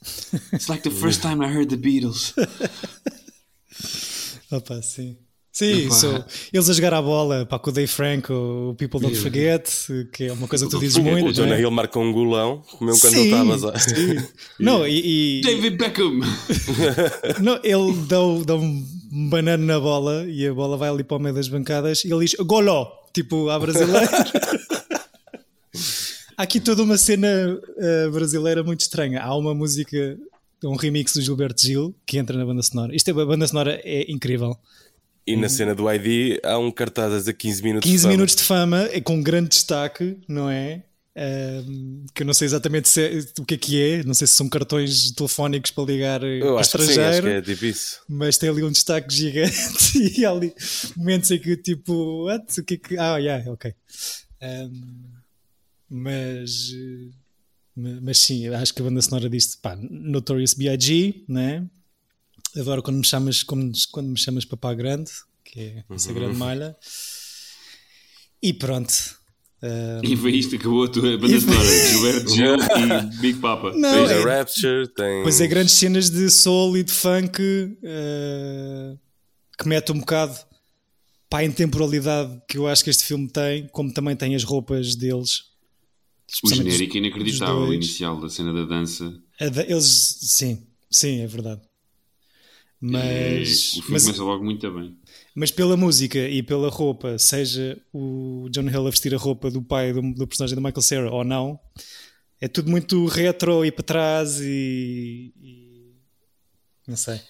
It's 0.54 0.68
like 0.68 0.84
the 0.84 0.92
first 0.92 1.22
time 1.22 1.44
I 1.44 1.50
heard 1.50 1.70
the 1.70 1.78
Beatles. 1.78 2.36
Opa, 4.52 4.84
sim. 4.84 5.18
Sim, 5.54 5.92
so, 5.92 6.26
eles 6.52 6.68
a 6.68 6.74
jogar 6.74 6.96
a 6.96 7.02
bola 7.02 7.46
pá, 7.46 7.60
com 7.60 7.70
o 7.70 7.74
Dave 7.74 7.88
Frank, 7.88 8.34
o 8.34 8.74
People 8.76 9.00
Don't 9.00 9.16
Forget, 9.16 9.70
que 10.12 10.24
é 10.24 10.34
uma 10.34 10.48
coisa 10.48 10.66
que 10.66 10.72
tu 10.72 10.80
dizes 10.80 10.98
muito. 10.98 11.30
O 11.30 11.32
Jonah 11.32 11.56
é? 11.56 11.62
Hill 11.62 11.70
marcou 11.70 12.02
um 12.02 12.12
golão, 12.12 12.64
mesmo 12.82 13.00
quando 13.00 13.14
sim, 13.14 13.32
ele 13.32 13.54
estava. 13.54 13.74
Não, 14.60 14.88
e, 14.88 15.40
e... 15.40 15.42
David 15.42 15.78
Beckham! 15.78 16.22
não, 17.40 17.60
ele 17.64 17.94
dá, 18.08 18.18
dá 18.48 18.56
um 18.56 18.84
banano 19.30 19.64
na 19.64 19.80
bola 19.80 20.26
e 20.28 20.48
a 20.48 20.54
bola 20.56 20.76
vai 20.76 20.90
ali 20.90 21.04
para 21.04 21.18
o 21.18 21.20
meio 21.20 21.36
das 21.36 21.48
bancadas 21.48 22.04
e 22.04 22.12
ele 22.12 22.26
diz 22.26 22.34
golo, 22.40 22.88
tipo 23.14 23.50
à 23.50 23.60
brasileira. 23.60 24.10
Há 26.38 26.44
aqui 26.44 26.60
toda 26.60 26.84
uma 26.84 26.98
cena 26.98 27.28
uh, 27.28 28.12
brasileira 28.12 28.64
muito 28.64 28.82
estranha. 28.82 29.22
Há 29.22 29.36
uma 29.36 29.54
música, 29.54 30.18
um 30.64 30.76
remix 30.76 31.14
do 31.14 31.22
Gilberto 31.22 31.62
Gil 31.62 31.96
que 32.06 32.18
entra 32.18 32.38
na 32.38 32.46
banda 32.46 32.62
sonora. 32.62 32.96
Isto 32.96 33.10
é, 33.10 33.22
a 33.22 33.26
banda 33.26 33.48
sonora 33.48 33.80
é 33.84 34.12
incrível. 34.12 34.58
E 35.26 35.38
na 35.38 35.48
cena 35.48 35.74
do 35.74 35.90
ID 35.90 36.40
há 36.44 36.58
um 36.58 36.70
cartaz 36.70 37.28
a 37.28 37.34
15 37.34 37.64
minutos 37.64 37.90
15 37.90 37.96
de 37.96 38.02
fama. 38.02 38.12
minutos 38.12 38.36
de 38.36 38.44
fama, 38.44 38.90
é 38.92 39.00
com 39.00 39.24
grande 39.24 39.50
destaque, 39.50 40.18
não 40.28 40.50
é? 40.50 40.84
Um, 41.16 42.06
que 42.14 42.24
eu 42.24 42.26
não 42.26 42.34
sei 42.34 42.48
exatamente 42.48 42.90
é, 43.00 43.20
o 43.40 43.46
que 43.46 43.54
é 43.54 43.58
que 43.58 43.82
é, 43.82 44.04
não 44.04 44.16
sei 44.16 44.26
se 44.26 44.34
são 44.34 44.50
cartões 44.50 45.12
telefónicos 45.12 45.70
para 45.70 45.84
ligar 45.84 46.24
eu 46.24 46.56
ao 46.56 46.60
estrangeiro, 46.60 47.02
sim, 47.04 47.08
acho 47.08 47.22
que 47.22 47.28
é 47.30 47.42
tipo 47.42 47.80
mas 48.10 48.36
tem 48.36 48.50
ali 48.50 48.64
um 48.64 48.72
destaque 48.72 49.14
gigante 49.14 49.94
e 50.20 50.26
há 50.26 50.32
ali 50.32 50.52
momentos 50.98 51.30
em 51.30 51.38
que 51.38 51.56
tipo, 51.56 52.26
what? 52.26 52.60
o 52.60 52.64
que 52.64 52.74
é 52.74 52.78
que. 52.78 52.98
Ah, 52.98 53.18
yeah, 53.18 53.52
ok. 53.52 53.76
Um, 54.42 55.13
mas, 55.94 56.72
mas 57.76 58.18
sim, 58.18 58.48
acho 58.48 58.74
que 58.74 58.82
a 58.82 58.86
banda 58.86 59.00
sonora 59.00 59.30
disto, 59.30 59.60
pá, 59.62 59.78
Notorious 59.80 60.56
B.I.G., 60.56 61.26
né? 61.30 61.70
Adoro 62.58 62.82
quando 62.82 62.98
me 62.98 63.06
chamas, 63.06 63.44
quando, 63.44 63.72
quando 63.92 64.10
me 64.10 64.18
chamas 64.18 64.44
Papá 64.44 64.74
Grande, 64.74 65.12
que 65.44 65.60
é 65.60 65.84
essa 65.92 66.10
uhum. 66.10 66.16
grande 66.16 66.38
malha. 66.38 66.76
E 68.42 68.54
pronto. 68.54 68.92
Um... 69.62 70.02
E 70.04 70.18
foi 70.18 70.32
isto, 70.34 70.56
acabou 70.56 70.84
a 70.84 70.88
tua 70.88 71.18
banda 71.18 71.40
sonora. 71.40 71.88
Gilberto 71.88 72.36
Gil 72.36 72.56
e 72.58 73.18
Big 73.22 73.40
Papa. 73.40 73.72
Não, 73.76 74.08
tem 74.08 74.18
é... 74.18 74.24
Rapture, 74.24 74.88
tem. 74.88 75.22
Pois 75.22 75.40
é, 75.40 75.48
grandes 75.48 75.74
cenas 75.74 76.10
de 76.10 76.30
soul 76.30 76.76
e 76.76 76.84
de 76.84 76.92
funk 76.92 77.40
uh, 77.40 79.00
que 79.58 79.68
mete 79.68 79.92
um 79.92 80.00
bocado 80.00 80.38
para 81.30 81.40
a 81.40 81.46
intemporalidade 81.46 82.42
que 82.48 82.58
eu 82.58 82.68
acho 82.68 82.84
que 82.84 82.90
este 82.90 83.04
filme 83.04 83.28
tem, 83.28 83.68
como 83.68 83.94
também 83.94 84.16
tem 84.16 84.36
as 84.36 84.44
roupas 84.44 84.96
deles. 84.96 85.53
O 86.44 86.50
genérico 86.50 86.96
é 86.96 87.00
inacreditável, 87.00 87.62
o 87.64 87.74
inicial 87.74 88.20
da 88.20 88.30
cena 88.30 88.54
da 88.54 88.64
dança. 88.66 89.22
Da, 89.40 89.62
eles, 89.64 90.18
sim, 90.22 90.66
sim, 90.90 91.22
é 91.22 91.28
verdade. 91.28 91.62
Mas, 92.86 93.70
o 93.70 93.82
filme 93.82 93.92
mas, 93.92 94.04
começa 94.04 94.24
logo 94.24 94.44
muito 94.44 94.70
bem. 94.72 94.98
Mas 95.34 95.52
pela 95.52 95.78
música 95.78 96.20
e 96.20 96.44
pela 96.44 96.70
roupa, 96.70 97.18
seja 97.18 97.82
o 97.94 98.50
John 98.52 98.68
Hill 98.70 98.88
a 98.88 98.90
vestir 98.90 99.16
a 99.16 99.18
roupa 99.18 99.50
do 99.50 99.62
pai 99.62 99.94
do, 99.94 100.02
do 100.14 100.28
personagem 100.28 100.56
do 100.56 100.62
Michael 100.62 100.82
Cera 100.82 101.10
ou 101.10 101.24
não, 101.24 101.58
é 102.42 102.48
tudo 102.50 102.70
muito 102.70 103.06
retro 103.06 103.64
e 103.64 103.72
para 103.72 103.86
trás 103.86 104.42
e, 104.42 105.34
e, 105.42 105.96
não 106.86 106.98
sei. 106.98 107.22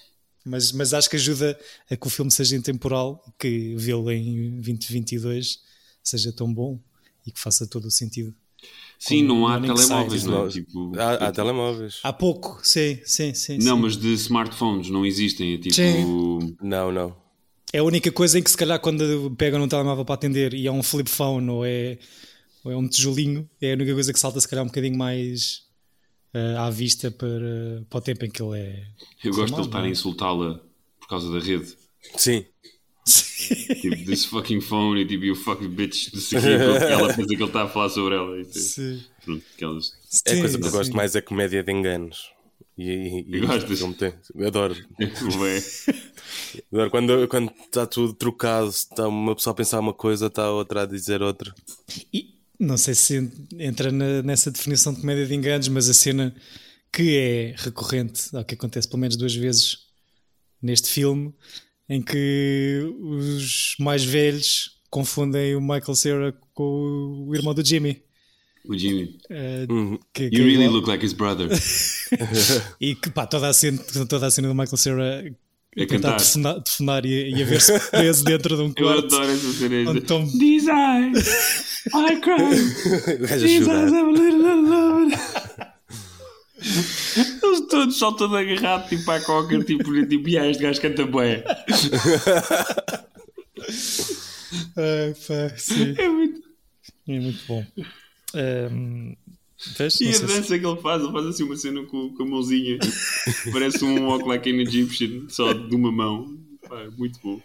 Mas, 0.44 0.72
mas 0.72 0.92
acho 0.92 1.08
que 1.08 1.14
ajuda 1.14 1.58
a 1.88 1.96
que 1.96 2.06
o 2.06 2.10
filme 2.10 2.32
seja 2.32 2.56
intemporal, 2.56 3.24
que 3.38 3.76
vê-lo 3.76 4.10
em 4.10 4.60
2022 4.60 5.60
seja 6.02 6.32
tão 6.32 6.52
bom 6.52 6.80
e 7.24 7.30
que 7.30 7.38
faça 7.38 7.64
todo 7.64 7.86
o 7.86 7.90
sentido. 7.92 8.34
Sim, 9.06 9.22
não 9.22 9.46
há 9.46 9.60
telemóveis, 9.60 10.24
não 10.24 10.46
é? 10.46 10.48
Tipo, 10.48 10.92
há, 10.98 11.26
há, 11.26 11.32
telemóveis. 11.32 12.00
Há 12.02 12.10
pouco, 12.10 12.58
sim, 12.62 12.98
sim, 13.04 13.34
sim. 13.34 13.58
Não, 13.58 13.76
sim. 13.76 13.82
mas 13.82 13.96
de 13.98 14.14
smartphones 14.14 14.88
não 14.88 15.04
existem. 15.04 15.54
É 15.54 15.58
tipo. 15.58 15.74
Sim. 15.74 16.56
Não, 16.62 16.90
não. 16.90 17.14
É 17.70 17.78
a 17.80 17.84
única 17.84 18.10
coisa 18.10 18.38
em 18.38 18.42
que, 18.42 18.50
se 18.50 18.56
calhar, 18.56 18.80
quando 18.80 19.30
pegam 19.36 19.60
um 19.60 19.68
telemóvel 19.68 20.06
para 20.06 20.14
atender 20.14 20.54
e 20.54 20.66
é 20.66 20.72
um 20.72 20.82
flip 20.82 21.10
phone 21.10 21.50
ou 21.50 21.66
é, 21.66 21.98
ou 22.64 22.72
é 22.72 22.76
um 22.76 22.88
tijolinho, 22.88 23.46
é 23.60 23.72
a 23.72 23.74
única 23.74 23.92
coisa 23.92 24.10
que 24.10 24.18
salta, 24.18 24.40
se 24.40 24.48
calhar, 24.48 24.64
um 24.64 24.68
bocadinho 24.68 24.96
mais 24.96 25.64
uh, 26.34 26.60
à 26.60 26.70
vista 26.70 27.10
para, 27.10 27.84
para 27.90 27.98
o 27.98 28.00
tempo 28.00 28.24
em 28.24 28.30
que 28.30 28.42
ele 28.42 28.58
é. 28.58 28.86
Eu 29.22 29.34
gosto 29.34 29.54
de 29.54 29.60
ele 29.60 29.68
estar 29.68 29.82
a 29.82 29.86
é? 29.86 29.90
insultá-la 29.90 30.60
por 30.98 31.08
causa 31.08 31.30
da 31.30 31.44
rede. 31.44 31.76
Sim. 32.16 32.46
tipo, 33.80 34.04
this 34.04 34.24
fucking 34.30 34.60
phone 34.60 35.00
e 35.00 35.06
tipo, 35.06 35.24
you 35.24 35.34
fucking 35.34 35.68
bitch, 35.68 36.12
não 36.12 36.20
sei 36.20 36.38
o 36.38 36.42
que, 36.42 36.48
ela 36.48 37.08
pensa 37.08 37.26
que 37.28 37.34
ele 37.34 37.44
está 37.44 37.64
a 37.64 37.68
falar 37.68 37.88
sobre 37.88 38.14
ela. 38.14 38.40
E, 38.40 38.44
tipo, 38.44 38.58
sim. 38.58 39.02
Pronto, 39.24 39.44
aquelas... 39.54 39.92
É 40.26 40.32
a 40.32 40.38
coisa 40.38 40.58
que 40.58 40.66
eu 40.66 40.70
gosto 40.70 40.96
mais 40.96 41.14
é 41.16 41.20
comédia 41.20 41.62
de 41.62 41.72
enganos. 41.72 42.34
E, 42.76 43.24
e, 43.28 43.36
e 43.36 43.40
Gostas? 43.40 43.80
Eu 43.80 44.46
adoro. 44.46 44.76
adoro 46.72 46.90
quando, 46.90 47.28
quando 47.28 47.52
está 47.64 47.86
tudo 47.86 48.12
trocado, 48.12 48.68
está 48.68 49.06
uma 49.06 49.34
pessoa 49.34 49.52
a 49.52 49.56
pensar 49.56 49.78
uma 49.78 49.94
coisa, 49.94 50.26
está 50.26 50.44
a 50.44 50.50
outra 50.50 50.82
a 50.82 50.86
dizer 50.86 51.22
outra. 51.22 51.54
E 52.12 52.34
não 52.58 52.76
sei 52.76 52.94
se 52.94 53.30
entra 53.58 53.92
na, 53.92 54.22
nessa 54.22 54.50
definição 54.50 54.92
de 54.92 55.00
comédia 55.00 55.26
de 55.26 55.34
enganos, 55.34 55.68
mas 55.68 55.88
a 55.88 55.94
cena 55.94 56.34
que 56.92 57.16
é 57.16 57.54
recorrente, 57.56 58.34
ou 58.34 58.44
que 58.44 58.54
acontece 58.54 58.88
pelo 58.88 59.00
menos 59.00 59.16
duas 59.16 59.34
vezes 59.34 59.78
neste 60.60 60.88
filme, 60.88 61.32
em 61.88 62.02
que 62.02 62.80
os 63.00 63.76
mais 63.78 64.04
velhos 64.04 64.80
confundem 64.90 65.56
o 65.56 65.60
Michael 65.60 65.94
Cera 65.94 66.34
com 66.54 67.26
o 67.28 67.34
irmão 67.34 67.54
do 67.54 67.64
Jimmy. 67.64 68.02
O 68.66 68.78
Jimmy. 68.78 69.18
Uh, 69.30 69.98
que, 70.12 70.24
you 70.24 70.30
que 70.30 70.42
really 70.42 70.64
é 70.64 70.68
look 70.68 70.88
like 70.88 71.04
his 71.04 71.12
brother. 71.12 71.48
e 72.80 72.94
que 72.94 73.10
pá, 73.10 73.26
toda 73.26 73.48
a 73.48 73.52
cena, 73.52 73.78
toda 74.08 74.26
a 74.26 74.30
cena 74.30 74.48
do 74.48 74.54
Michael 74.54 74.76
Cera 74.76 75.24
a 75.76 75.86
tentar 75.86 76.16
telefonar 76.16 77.04
e, 77.04 77.34
e 77.34 77.42
a 77.42 77.44
ver-se 77.44 77.78
preso 77.90 78.24
dentro 78.24 78.56
de 78.56 78.62
um 78.62 78.72
quarto. 78.72 79.12
Eu 79.12 79.20
adoro 79.20 79.32
essa 79.32 79.52
cena. 79.52 79.92
These 80.38 80.70
eyes, 80.70 81.84
I 81.92 82.20
cry. 82.20 83.36
These 83.38 83.68
eyes 83.68 83.92
have 83.92 84.08
a 84.08 84.12
little 84.12 84.46
alone. 84.46 85.12
Eles 87.42 87.60
todos 87.68 87.96
só 87.96 88.12
todo 88.12 88.36
agarrado 88.36 88.88
tipo 88.88 89.10
à 89.10 89.20
coca, 89.20 89.62
tipo, 89.64 89.84
tipo, 90.06 90.28
e 90.28 90.36
este 90.36 90.62
gajo 90.62 90.80
canta 90.80 91.06
bué. 91.06 91.44
Ai, 94.76 95.14
pá, 95.26 95.56
sim. 95.56 95.94
É 95.98 96.08
muito, 96.08 96.40
é 97.08 97.20
muito 97.20 97.44
bom. 97.46 97.64
Um, 98.34 99.16
vês? 99.76 100.00
e 100.00 100.04
Não 100.04 100.10
a 100.10 100.14
sei 100.14 100.26
se- 100.28 100.34
dança 100.34 100.58
que 100.58 100.66
ele 100.66 100.80
faz, 100.80 101.02
ele 101.02 101.12
faz 101.12 101.26
assim 101.26 101.42
uma 101.44 101.56
cena 101.56 101.82
com, 101.84 102.10
com 102.14 102.22
a 102.22 102.26
mãozinha, 102.26 102.78
parece 103.52 103.84
um 103.84 104.06
walk 104.06 104.26
like 104.28 104.50
an 104.50 104.60
Egyptian, 104.60 105.28
só 105.28 105.52
de 105.52 105.74
uma 105.74 105.90
mão. 105.92 106.36
Pá, 106.68 106.86
muito 106.96 107.18
bom. 107.22 107.40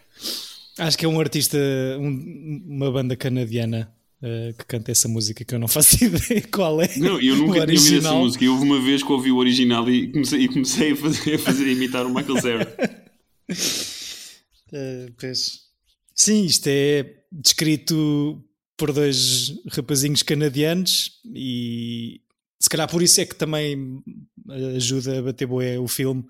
Acho 0.78 0.98
que 0.98 1.06
é 1.06 1.10
um 1.10 1.20
artista, 1.20 1.58
um- 2.00 2.64
uma 2.68 2.92
banda 2.92 3.16
canadiana 3.16 3.92
uh, 4.24 4.54
que 4.58 4.66
canta 4.66 4.92
essa 4.92 5.08
música 5.08 5.44
que 5.44 5.54
eu 5.54 5.60
não 5.60 5.68
faço 5.70 6.04
ideia 6.04 6.42
qual 6.52 6.82
é. 6.82 6.98
Não, 6.98 7.20
eu 7.22 7.36
nunca 7.36 7.66
tinha 7.66 7.80
ouvido 7.80 7.98
essa 8.00 8.14
música. 8.14 8.44
Eu 8.44 8.54
houve 8.54 8.66
uma 8.66 8.82
vez 8.82 9.04
que 9.04 9.12
ouvi 9.12 9.32
o 9.32 9.38
original 9.38 9.90
e 9.90 10.12
comecei, 10.12 10.40
e 10.42 10.48
comecei 10.48 10.92
a, 10.92 10.96
fazer, 10.96 11.36
a 11.36 11.40
fazer 11.40 11.66
a 11.66 11.72
imitar 11.72 12.06
o 12.06 12.14
Michael 12.14 12.42
Cera. 12.42 12.78
uh, 13.50 15.14
pois. 15.20 15.70
Sim, 16.16 16.46
isto 16.46 16.68
é 16.68 17.16
descrito 17.32 18.44
por 18.76 18.92
dois 18.92 19.54
rapazinhos 19.72 20.24
canadianos 20.24 21.12
e 21.26 22.22
se 22.60 22.70
calhar 22.70 22.90
por 22.90 23.02
isso 23.02 23.22
é 23.22 23.26
que 23.26 23.36
também 23.36 24.02
ajuda 24.76 25.20
a 25.20 25.22
bater 25.22 25.46
boé 25.46 25.80
o 25.80 25.88
filme. 25.88 26.26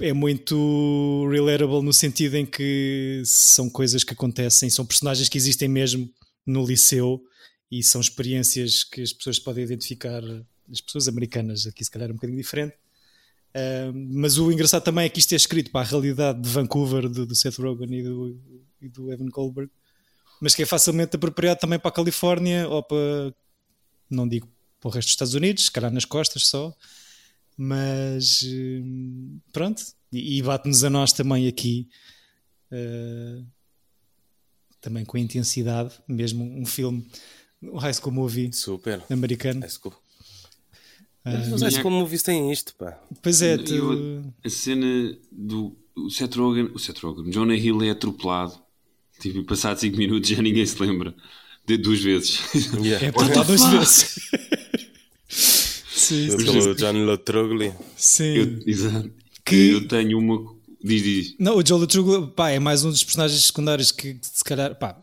É 0.00 0.12
muito 0.12 1.28
relatable 1.30 1.82
no 1.82 1.92
sentido 1.92 2.36
em 2.36 2.46
que 2.46 3.22
são 3.24 3.68
coisas 3.68 4.04
que 4.04 4.12
acontecem, 4.12 4.70
são 4.70 4.86
personagens 4.86 5.28
que 5.28 5.36
existem 5.36 5.68
mesmo 5.68 6.08
no 6.50 6.64
liceu 6.64 7.22
e 7.70 7.82
são 7.82 8.00
experiências 8.00 8.84
que 8.84 9.02
as 9.02 9.12
pessoas 9.12 9.38
podem 9.38 9.64
identificar, 9.64 10.22
as 10.70 10.80
pessoas 10.80 11.08
americanas, 11.08 11.66
aqui 11.66 11.84
se 11.84 11.90
calhar 11.90 12.08
é 12.08 12.12
um 12.12 12.16
bocadinho 12.16 12.38
diferente. 12.38 12.74
Uh, 13.50 13.92
mas 14.12 14.38
o 14.38 14.52
engraçado 14.52 14.82
também 14.82 15.06
é 15.06 15.08
que 15.08 15.18
isto 15.18 15.32
é 15.32 15.36
escrito 15.36 15.70
para 15.70 15.80
a 15.80 15.88
realidade 15.88 16.40
de 16.40 16.48
Vancouver, 16.48 17.08
do, 17.08 17.26
do 17.26 17.34
Seth 17.34 17.58
Rogen 17.58 17.92
e 17.92 18.02
do, 18.02 18.40
e 18.80 18.88
do 18.88 19.12
Evan 19.12 19.26
Goldberg, 19.26 19.70
mas 20.40 20.54
que 20.54 20.62
é 20.62 20.66
facilmente 20.66 21.16
apropriado 21.16 21.60
também 21.60 21.78
para 21.78 21.88
a 21.88 21.94
Califórnia 21.94 22.68
ou 22.68 22.82
para, 22.82 23.34
não 24.08 24.28
digo 24.28 24.48
para 24.80 24.88
o 24.88 24.90
resto 24.90 25.08
dos 25.08 25.12
Estados 25.12 25.34
Unidos, 25.34 25.64
se 25.64 25.72
calhar 25.72 25.90
nas 25.90 26.04
costas 26.04 26.46
só, 26.46 26.74
mas 27.56 28.42
hum, 28.44 29.40
pronto, 29.52 29.82
e, 30.12 30.38
e 30.38 30.42
bate-nos 30.42 30.84
a 30.84 30.90
nós 30.90 31.12
também 31.12 31.48
aqui, 31.48 31.88
uh, 32.70 33.44
também 34.80 35.04
com 35.04 35.18
intensidade, 35.18 35.94
mesmo 36.06 36.44
um 36.44 36.64
filme, 36.64 37.06
um 37.62 37.76
high 37.78 37.94
school 37.94 38.12
movie 38.12 38.50
Super. 38.52 39.02
americano. 39.10 39.60
High 39.60 39.70
school. 39.70 39.94
Uh, 41.26 41.50
mas 41.50 41.62
high 41.62 41.70
school 41.72 41.90
movies 41.90 42.22
têm 42.22 42.50
isto, 42.52 42.74
pá. 42.76 42.98
Pois 43.22 43.42
é, 43.42 43.58
tu... 43.58 44.22
a 44.44 44.48
cena 44.48 45.16
do 45.30 45.76
o 46.04 46.10
Seth 46.10 46.36
Rogen, 46.36 46.70
o 46.74 46.78
Seth 46.78 46.98
Rogen, 47.00 47.30
Jonah 47.30 47.56
Hill 47.56 47.82
é 47.82 47.90
atropelado. 47.90 48.54
Tipo, 49.20 49.42
passado 49.44 49.78
5 49.78 49.96
minutos 49.96 50.30
já 50.30 50.40
ninguém 50.40 50.64
se 50.64 50.80
lembra. 50.80 51.14
De 51.66 51.76
duas 51.76 52.00
vezes. 52.00 52.40
Yeah. 52.80 53.06
É 53.06 53.08
atropelado 53.08 53.48
duas 53.48 53.64
vezes. 53.64 54.30
Sim, 55.28 56.36
pelo 56.36 56.74
John 56.74 57.04
Lotrogli. 57.04 57.74
Sim. 57.96 58.24
Eu, 58.24 58.62
exato. 58.64 59.10
Que... 59.44 59.72
Eu 59.72 59.88
tenho 59.88 60.18
uma. 60.18 60.56
Diz, 60.82 61.02
diz. 61.02 61.34
Não, 61.38 61.56
o 61.56 61.62
John 61.62 61.78
Lotrogli 61.78 62.28
pá, 62.28 62.50
é 62.50 62.58
mais 62.58 62.84
um 62.84 62.90
dos 62.90 63.02
personagens 63.02 63.44
secundários 63.44 63.90
que 63.90 64.18
se 64.22 64.44
calhar. 64.44 64.74
Pá, 64.76 65.00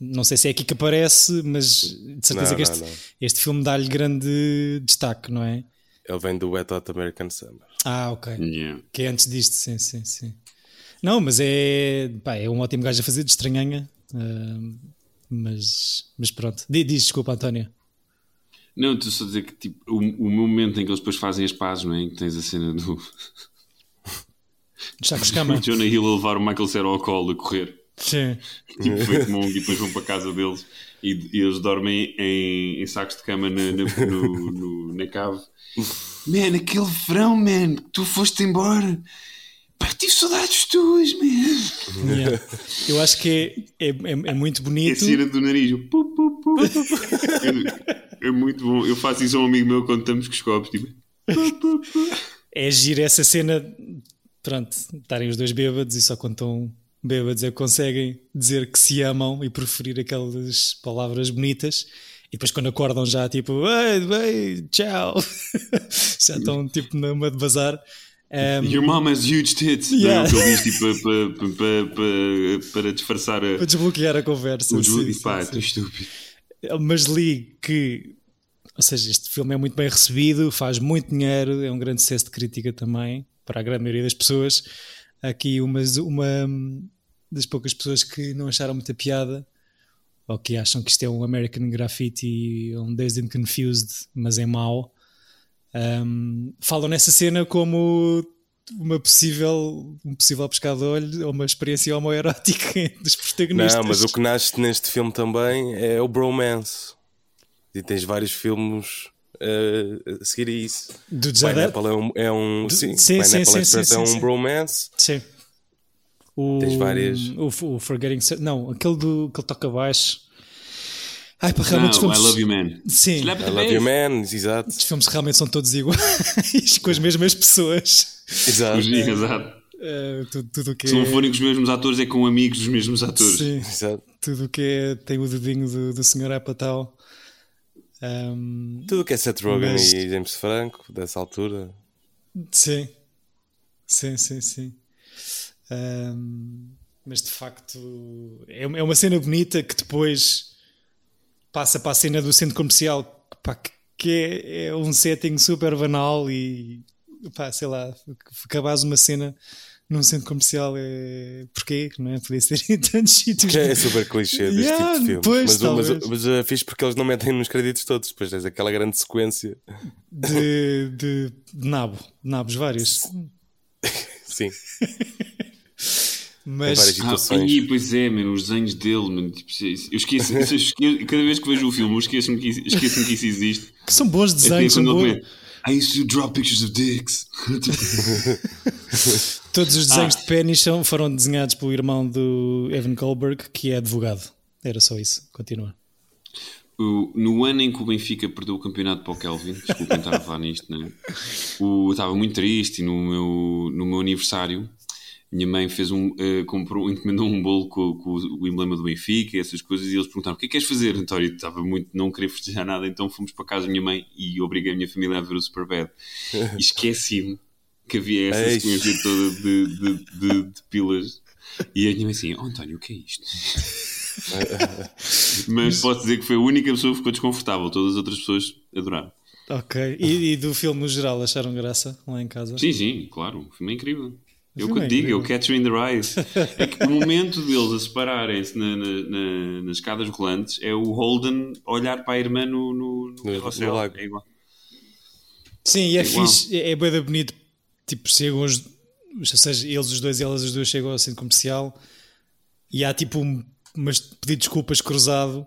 não 0.00 0.24
sei 0.24 0.36
se 0.36 0.48
é 0.48 0.50
aqui 0.50 0.64
que 0.64 0.74
aparece, 0.74 1.42
mas 1.42 1.80
de 1.82 2.26
certeza 2.26 2.50
não, 2.50 2.56
que 2.56 2.62
este, 2.62 2.80
não, 2.80 2.86
não. 2.86 2.94
este 3.20 3.40
filme 3.40 3.62
dá-lhe 3.62 3.88
grande 3.88 4.80
destaque, 4.84 5.30
não 5.30 5.42
é? 5.42 5.64
Ele 6.08 6.18
vem 6.18 6.38
do 6.38 6.50
Wet 6.50 6.72
Hot 6.72 6.90
American 6.90 7.28
Summer. 7.30 7.66
Ah, 7.84 8.10
ok. 8.10 8.34
Yeah. 8.34 8.80
Que 8.92 9.02
é 9.02 9.08
antes 9.08 9.28
disto, 9.28 9.52
sim, 9.52 9.78
sim, 9.78 10.04
sim. 10.04 10.34
Não, 11.02 11.20
mas 11.20 11.40
é, 11.40 12.10
pá, 12.22 12.36
é 12.36 12.48
um 12.48 12.60
ótimo 12.60 12.82
gajo 12.82 13.00
a 13.00 13.04
fazer 13.04 13.24
de 13.24 13.30
estranhanha. 13.30 13.88
Uh, 14.14 14.78
mas, 15.28 16.04
mas 16.18 16.30
pronto. 16.30 16.64
Diz, 16.68 16.84
desculpa, 16.86 17.32
António. 17.32 17.68
Não, 18.76 18.94
estou 18.94 19.10
só 19.10 19.24
a 19.24 19.26
dizer 19.26 19.42
que 19.42 19.54
tipo, 19.54 19.90
o, 19.90 19.98
o 19.98 20.30
momento 20.30 20.80
em 20.80 20.84
que 20.84 20.90
eles 20.90 21.00
depois 21.00 21.16
fazem 21.16 21.44
as 21.44 21.52
pazes, 21.52 21.84
não 21.84 21.94
é? 21.94 22.02
Em 22.02 22.10
que 22.10 22.16
tens 22.16 22.36
a 22.36 22.42
cena 22.42 22.72
do. 22.74 22.96
Sacos 25.02 25.30
cama. 25.30 25.60
Jonah 25.60 25.84
Hill 25.84 26.06
a 26.06 26.16
levar 26.16 26.36
o 26.36 26.40
Michael 26.40 26.68
Cera 26.68 26.86
ao 26.86 26.98
colo 26.98 27.32
a 27.32 27.34
correr. 27.34 27.74
Sim. 27.96 28.36
Tipo, 28.80 29.04
feito 29.04 29.30
mongo 29.30 29.48
e 29.48 29.54
depois 29.54 29.78
vão 29.78 29.90
para 29.90 30.02
a 30.02 30.04
casa 30.04 30.32
deles 30.32 30.66
e, 31.02 31.30
e 31.32 31.40
eles 31.40 31.60
dormem 31.60 32.14
em, 32.18 32.82
em, 32.82 32.86
sacos 32.86 33.16
de 33.16 33.22
cama 33.22 33.48
na, 33.48 33.72
na, 33.72 34.06
no, 34.06 34.52
no, 34.52 34.94
na 34.94 35.06
cave. 35.06 35.40
Man, 36.26 36.56
aquele 36.56 36.86
verão, 37.06 37.36
man, 37.36 37.76
tu 37.92 38.04
foste 38.04 38.42
embora. 38.42 39.00
Pá, 39.78 39.88
tive 39.88 40.12
saudades 40.12 40.64
tuas, 40.66 41.12
man. 41.14 42.14
Yeah. 42.14 42.42
Eu 42.88 43.00
acho 43.00 43.20
que 43.20 43.68
é, 43.78 43.88
é, 43.88 43.90
é, 43.90 44.12
é 44.26 44.34
muito 44.34 44.62
bonito. 44.62 45.04
É 45.04 45.06
cera 45.06 45.26
do 45.26 45.40
nariz. 45.40 45.70
Pu, 45.90 46.04
pu, 46.14 46.40
pu, 46.40 46.56
é, 46.62 48.26
é, 48.28 48.30
muito 48.30 48.64
bom. 48.64 48.86
Eu 48.86 48.96
faço 48.96 49.22
isso 49.22 49.36
a 49.36 49.40
um 49.40 49.46
amigo 49.46 49.68
meu 49.68 49.84
quando 49.84 50.00
estamos 50.00 50.28
com 50.28 50.34
os 50.34 50.42
copos. 50.42 50.70
Tipo, 50.70 50.86
é 52.54 52.68
agir 52.68 52.98
essa 53.00 53.22
cena. 53.22 53.64
Pronto, 54.46 54.76
estarem 54.94 55.28
os 55.28 55.36
dois 55.36 55.50
bêbados 55.50 55.96
e 55.96 56.00
só 56.00 56.14
quando 56.14 56.34
estão 56.34 56.72
bêbados 57.02 57.42
é 57.42 57.48
que 57.48 57.56
conseguem 57.56 58.20
dizer 58.32 58.70
que 58.70 58.78
se 58.78 59.02
amam 59.02 59.42
e 59.42 59.50
preferir 59.50 59.98
aquelas 59.98 60.72
palavras 60.72 61.30
bonitas. 61.30 61.84
E 62.28 62.36
depois 62.36 62.52
quando 62.52 62.68
acordam 62.68 63.04
já 63.04 63.28
tipo, 63.28 63.66
ei, 63.66 64.06
ei, 64.22 64.62
tchau, 64.70 65.20
já 66.24 66.36
estão 66.36 66.68
tipo 66.68 66.96
numa 66.96 67.28
de 67.28 67.36
bazar. 67.36 67.76
Um, 68.30 68.64
Your 68.64 68.84
mom 68.84 69.08
has 69.08 69.24
huge 69.24 69.56
tits. 69.56 69.90
Yeah. 69.90 70.30
Não 70.30 70.40
é 70.40 70.56
tipo, 70.62 70.78
para, 70.78 71.30
para, 71.34 71.86
para, 71.96 72.72
para 72.72 72.92
disfarçar 72.92 73.44
a... 73.44 73.56
Para 73.56 73.66
desbloquear 73.66 74.14
a 74.14 74.22
conversa. 74.22 74.76
O 74.76 74.84
sim, 74.84 75.12
sim, 75.12 75.22
pá, 75.22 75.44
sim. 75.44 75.58
estúpido. 75.58 76.06
Mas 76.80 77.06
li 77.06 77.58
que, 77.60 78.14
ou 78.76 78.82
seja, 78.82 79.10
este 79.10 79.28
filme 79.28 79.54
é 79.54 79.56
muito 79.56 79.74
bem 79.74 79.88
recebido, 79.88 80.52
faz 80.52 80.78
muito 80.78 81.10
dinheiro, 81.10 81.64
é 81.64 81.72
um 81.72 81.78
grande 81.80 82.00
sucesso 82.00 82.26
de 82.26 82.30
crítica 82.30 82.72
também, 82.72 83.26
para 83.46 83.60
a 83.60 83.62
grande 83.62 83.82
maioria 83.82 84.02
das 84.02 84.12
pessoas. 84.12 84.62
Aqui 85.22 85.60
uma, 85.62 85.80
das 87.32 87.46
poucas 87.46 87.72
pessoas 87.72 88.04
que 88.04 88.34
não 88.34 88.48
acharam 88.48 88.74
muita 88.74 88.92
piada 88.92 89.46
ou 90.28 90.38
que 90.38 90.56
acham 90.56 90.82
que 90.82 90.90
isto 90.90 91.04
é 91.04 91.08
um 91.08 91.22
American 91.22 91.70
Graffiti, 91.70 92.74
um 92.76 92.94
Dazed 92.94 93.24
and 93.24 93.28
Confused, 93.28 94.08
mas 94.14 94.38
é 94.38 94.44
mau. 94.44 94.92
Um, 95.74 96.52
falam 96.60 96.88
nessa 96.88 97.12
cena 97.12 97.46
como 97.46 98.26
uma 98.72 98.98
possível, 98.98 99.96
um 100.04 100.14
possível 100.14 100.48
pescado 100.48 100.80
de 100.80 100.84
olho 100.84 101.26
ou 101.26 101.32
uma 101.32 101.44
experiência 101.44 101.96
homoerótica 101.96 102.90
dos 103.00 103.14
protagonistas. 103.14 103.74
Não, 103.74 103.84
mas 103.84 104.02
o 104.02 104.08
que 104.08 104.20
nasce 104.20 104.60
neste 104.60 104.90
filme 104.90 105.12
também 105.12 105.74
é 105.76 106.00
o 106.00 106.08
bromance. 106.08 106.94
E 107.72 107.82
tens 107.82 108.02
vários 108.02 108.32
filmes 108.32 109.10
uh, 109.40 110.18
a 110.20 110.24
seguir 110.24 110.48
a 110.48 110.52
isso. 110.52 110.92
Do 111.10 111.32
Pineapple 111.32 111.86
é 111.86 111.92
um, 111.92 112.12
é 112.14 112.32
um, 112.32 112.66
Do, 112.66 112.74
sim, 112.74 112.96
sim, 112.96 113.22
sim, 113.22 113.44
sim, 113.44 113.64
sim, 113.64 113.84
sim, 113.84 113.94
é 113.94 113.98
um 113.98 114.20
bromance. 114.20 114.90
Sim. 114.96 115.22
O, 116.36 116.58
Tens 116.60 116.74
várias. 116.74 117.18
O, 117.30 117.46
o 117.46 117.78
Forgetting. 117.78 118.34
Não, 118.40 118.70
aquele 118.70 118.96
do 118.96 119.30
que 119.32 119.40
ele 119.40 119.46
toca 119.46 119.68
baixo. 119.68 120.26
Ai, 121.40 121.52
para 121.52 121.64
realmente 121.64 121.94
não, 121.94 122.00
filmes... 122.00 122.18
I 122.18 122.22
Love 122.22 122.40
You 122.40 122.48
Man. 122.48 122.80
Sim. 122.86 123.20
I 123.20 123.50
Love 123.50 123.74
You 123.74 123.82
Man, 123.82 124.20
exato. 124.22 124.70
Os 124.70 124.82
filmes 124.82 125.06
realmente 125.06 125.36
são 125.36 125.46
todos 125.46 125.74
iguais, 125.74 126.78
com 126.82 126.90
as 126.90 126.98
mesmas 126.98 127.34
pessoas. 127.34 128.22
Exato. 128.48 128.78
Os, 128.78 128.86
exato. 128.86 129.56
Uh, 129.74 130.24
tudo, 130.30 130.48
tudo 130.50 130.74
que 130.74 130.88
Se 130.88 130.94
não 130.94 131.04
forem 131.04 131.30
com 131.30 131.34
os 131.34 131.40
mesmos 131.40 131.68
atores, 131.68 131.98
é 131.98 132.06
com 132.06 132.24
amigos 132.24 132.58
dos 132.58 132.68
mesmos 132.68 133.02
atores. 133.02 133.38
Sim, 133.38 133.58
exato. 133.58 134.02
Tudo 134.20 134.44
o 134.44 134.48
que 134.48 134.62
é, 134.62 134.94
tem 134.94 135.18
o 135.18 135.28
dedinho 135.28 135.68
do, 135.68 135.92
do 135.92 136.02
Sr. 136.02 136.32
Apatow. 136.32 136.95
Um, 138.06 138.84
tudo 138.86 139.02
o 139.02 139.04
que 139.04 139.14
é 139.14 139.16
Seth 139.16 139.40
Rogen 139.40 139.72
mas... 139.72 139.92
e 139.92 140.08
James 140.08 140.34
Franco, 140.34 140.92
dessa 140.92 141.18
altura. 141.18 141.74
Sim, 142.52 142.88
sim, 143.86 144.16
sim, 144.16 144.40
sim. 144.40 144.74
Um, 145.70 146.68
mas 147.04 147.22
de 147.22 147.30
facto 147.30 148.44
é, 148.48 148.62
é 148.62 148.82
uma 148.82 148.94
cena 148.94 149.18
bonita 149.18 149.62
que 149.62 149.74
depois 149.74 150.56
passa 151.50 151.80
para 151.80 151.92
a 151.92 151.94
cena 151.94 152.20
do 152.20 152.32
centro 152.32 152.54
comercial 152.54 153.04
pá, 153.42 153.58
que 153.96 154.10
é, 154.10 154.66
é, 154.66 154.76
um 154.76 154.92
setting 154.92 155.38
super 155.38 155.74
banal 155.74 156.30
e 156.30 156.84
pá, 157.34 157.50
sei 157.50 157.66
lá, 157.66 157.94
acabas 158.44 158.82
uma 158.82 158.96
cena 158.96 159.34
num 159.88 160.02
centro 160.02 160.26
comercial 160.26 160.74
é 160.76 161.46
porquê? 161.54 161.90
Não 161.98 162.12
é? 162.12 162.18
Podia 162.18 162.40
ser 162.40 162.60
em 162.68 162.78
tantos 162.78 163.14
sítios. 163.18 163.54
É 163.54 163.74
super 163.74 164.08
clichê 164.08 164.50
deste 164.50 164.62
yeah, 164.62 164.86
tipo 164.86 165.00
de 165.00 165.06
filme. 165.06 165.22
Pois, 165.22 165.58
mas, 165.58 165.90
mas, 165.90 166.06
mas 166.08 166.26
é 166.26 166.42
fixe 166.42 166.64
porque 166.64 166.84
eles 166.84 166.96
não 166.96 167.04
metem 167.04 167.32
nos 167.32 167.48
créditos 167.48 167.84
todos, 167.84 168.08
depois 168.10 168.30
tens 168.30 168.44
aquela 168.44 168.70
grande 168.70 168.98
sequência 168.98 169.56
de, 170.10 170.90
de, 170.90 171.32
de 171.54 171.68
nabo, 171.68 171.98
nabos 172.22 172.54
vários. 172.54 173.02
Sim. 174.26 174.50
Mas, 176.48 177.00
ah, 177.00 177.44
e, 177.44 177.62
pois 177.66 177.92
é, 177.92 178.08
mano, 178.08 178.32
os 178.32 178.42
desenhos 178.42 178.74
dele, 178.74 179.08
mano, 179.08 179.30
tipo, 179.32 179.50
eu 179.64 179.96
esqueço, 179.96 180.32
eu 180.32 180.40
esqueço, 180.40 180.74
cada 181.06 181.22
vez 181.22 181.40
que 181.40 181.48
vejo 181.48 181.66
o 181.66 181.72
filme, 181.72 181.92
eu 181.92 181.98
esqueço-me 181.98 182.38
que, 182.38 182.48
esqueço 182.48 183.04
que 183.04 183.14
isso 183.14 183.26
existe. 183.26 183.74
Que 183.84 183.92
são 183.92 184.06
bons 184.06 184.30
é 184.32 184.34
desenhos, 184.36 184.72
é, 184.72 184.74
são 184.76 184.84
bons. 184.84 185.22
I 185.68 185.72
used 185.76 185.96
to 185.96 186.04
draw 186.04 186.30
pictures 186.30 186.62
of 186.62 186.72
dicks. 186.72 187.26
Todos 189.56 189.74
os 189.74 189.86
desenhos 189.86 190.14
ah. 190.16 190.20
de 190.20 190.26
Penny 190.26 190.54
são, 190.54 190.84
foram 190.84 191.14
desenhados 191.14 191.54
pelo 191.54 191.72
irmão 191.72 192.06
do 192.06 192.68
Evan 192.70 192.94
Goldberg, 192.94 193.48
que 193.54 193.70
é 193.70 193.78
advogado. 193.78 194.30
Era 194.62 194.80
só 194.80 194.98
isso. 194.98 195.30
Continua. 195.32 195.74
O, 196.78 197.10
no 197.14 197.42
ano 197.42 197.62
em 197.62 197.72
que 197.72 197.82
o 197.82 197.86
Benfica 197.86 198.28
perdeu 198.28 198.56
o 198.56 198.58
campeonato 198.58 199.02
para 199.02 199.14
o 199.14 199.18
Kelvin, 199.18 199.54
desculpem 199.54 199.96
estar 199.96 200.14
a 200.14 200.20
falar 200.20 200.40
nisto, 200.40 200.70
né? 200.70 200.92
o, 201.58 201.88
eu 201.88 201.92
estava 201.92 202.14
muito 202.14 202.34
triste 202.34 202.82
no 202.82 202.92
meu, 203.00 203.70
no 203.74 203.86
meu 203.86 204.00
aniversário 204.00 204.68
minha 205.32 205.46
mãe 205.46 205.68
fez 205.68 205.90
um, 205.90 206.08
uh, 206.08 206.44
comprou, 206.46 206.90
encomendou 206.90 207.26
um 207.26 207.42
bolo 207.42 207.68
com, 207.68 207.94
com, 207.98 208.14
o 208.14 208.46
emblema 208.46 208.76
do 208.76 208.84
Benfica, 208.84 209.36
essas 209.36 209.60
coisas, 209.60 209.88
e 209.88 209.94
eles 209.94 210.06
perguntaram: 210.06 210.36
o 210.36 210.38
que 210.38 210.46
é 210.46 210.48
que 210.48 210.52
queres 210.52 210.68
fazer, 210.68 210.96
António? 210.96 211.34
Estava 211.34 211.62
muito, 211.62 211.90
não 211.92 212.12
queria 212.12 212.30
festejar 212.30 212.64
nada, 212.64 212.86
então 212.86 213.10
fomos 213.10 213.32
para 213.32 213.44
casa 213.44 213.66
da 213.66 213.72
minha 213.72 213.82
mãe 213.82 214.06
e 214.16 214.40
obriguei 214.40 214.72
a 214.72 214.76
minha 214.76 214.88
família 214.88 215.18
a 215.18 215.20
ver 215.20 215.34
o 215.34 215.40
Superbad. 215.40 215.90
E 216.56 216.60
esqueci-me 216.60 217.38
que 217.88 217.98
havia 217.98 218.30
essa 218.30 218.50
Eish. 218.50 218.62
sequência 218.62 219.02
toda 219.02 219.30
de, 219.30 219.66
de, 219.66 219.94
de, 220.18 220.42
de, 220.42 220.62
pilas. 220.70 221.22
E 221.74 221.88
a 221.88 221.90
minha 221.92 222.04
mãe 222.04 222.12
assim: 222.12 222.34
oh, 222.34 222.42
António, 222.42 222.76
o 222.76 222.80
que 222.80 222.92
é 222.92 222.96
isto? 222.96 223.24
Mas 225.48 225.80
posso 225.80 226.00
dizer 226.00 226.18
que 226.18 226.24
foi 226.24 226.36
a 226.36 226.40
única 226.40 226.70
pessoa 226.70 226.92
que 226.92 226.98
ficou 226.98 227.12
desconfortável, 227.12 227.70
todas 227.70 227.92
as 227.92 227.96
outras 227.96 228.18
pessoas 228.18 228.54
adoraram. 228.74 229.12
Ok, 229.48 229.96
e, 230.00 230.32
e 230.32 230.36
do 230.36 230.52
filme 230.52 230.80
no 230.80 230.88
geral 230.88 231.22
acharam 231.22 231.54
graça 231.54 231.98
lá 232.06 232.20
em 232.20 232.26
casa? 232.26 232.58
Sim, 232.58 232.72
sim, 232.72 233.08
claro, 233.10 233.46
o 233.48 233.52
filme 233.54 233.72
é 233.72 233.76
incrível. 233.76 234.12
Eu 234.56 234.72
que 234.72 234.80
te 234.80 234.86
digo, 234.88 235.08
eu 235.08 235.22
Catch 235.22 235.50
Me 235.50 235.58
in 235.58 235.64
the 235.64 235.68
Rise. 235.68 236.14
É 236.56 236.66
que 236.66 236.82
o 236.82 236.90
momento 236.90 237.42
deles 237.42 237.72
a 237.72 237.78
separarem-se 237.78 238.58
na, 238.58 238.74
na, 238.74 238.86
na, 238.86 239.62
nas 239.62 239.76
escadas 239.76 240.08
rolantes 240.08 240.58
é 240.62 240.74
o 240.74 240.82
Holden 240.92 241.52
olhar 241.66 242.04
para 242.04 242.14
a 242.14 242.18
irmã 242.18 242.46
no, 242.46 242.72
no, 242.72 243.08
no, 243.08 243.22
no, 243.22 243.32
no. 243.32 243.98
É 243.98 244.04
igual. 244.04 244.24
Sim, 245.62 245.88
e 245.88 245.98
é, 245.98 246.00
é 246.00 246.04
fixe, 246.04 246.56
é, 246.56 246.70
é 246.70 246.76
bem 246.76 247.02
bonito. 247.02 247.34
Tipo, 247.86 248.08
chegam 248.08 248.42
os. 248.42 248.64
Ou 249.18 249.24
seja, 249.24 249.66
eles 249.66 249.90
os 249.90 250.00
dois 250.00 250.20
e 250.20 250.22
elas 250.22 250.42
as 250.42 250.52
duas 250.52 250.68
chegam 250.68 250.90
ao 250.90 250.98
centro 250.98 251.20
comercial 251.20 251.78
e 252.70 252.84
há 252.84 252.92
tipo 252.92 253.18
um 253.20 253.42
mas 253.76 254.00
pedir 254.00 254.36
desculpas 254.36 254.80
cruzado 254.80 255.46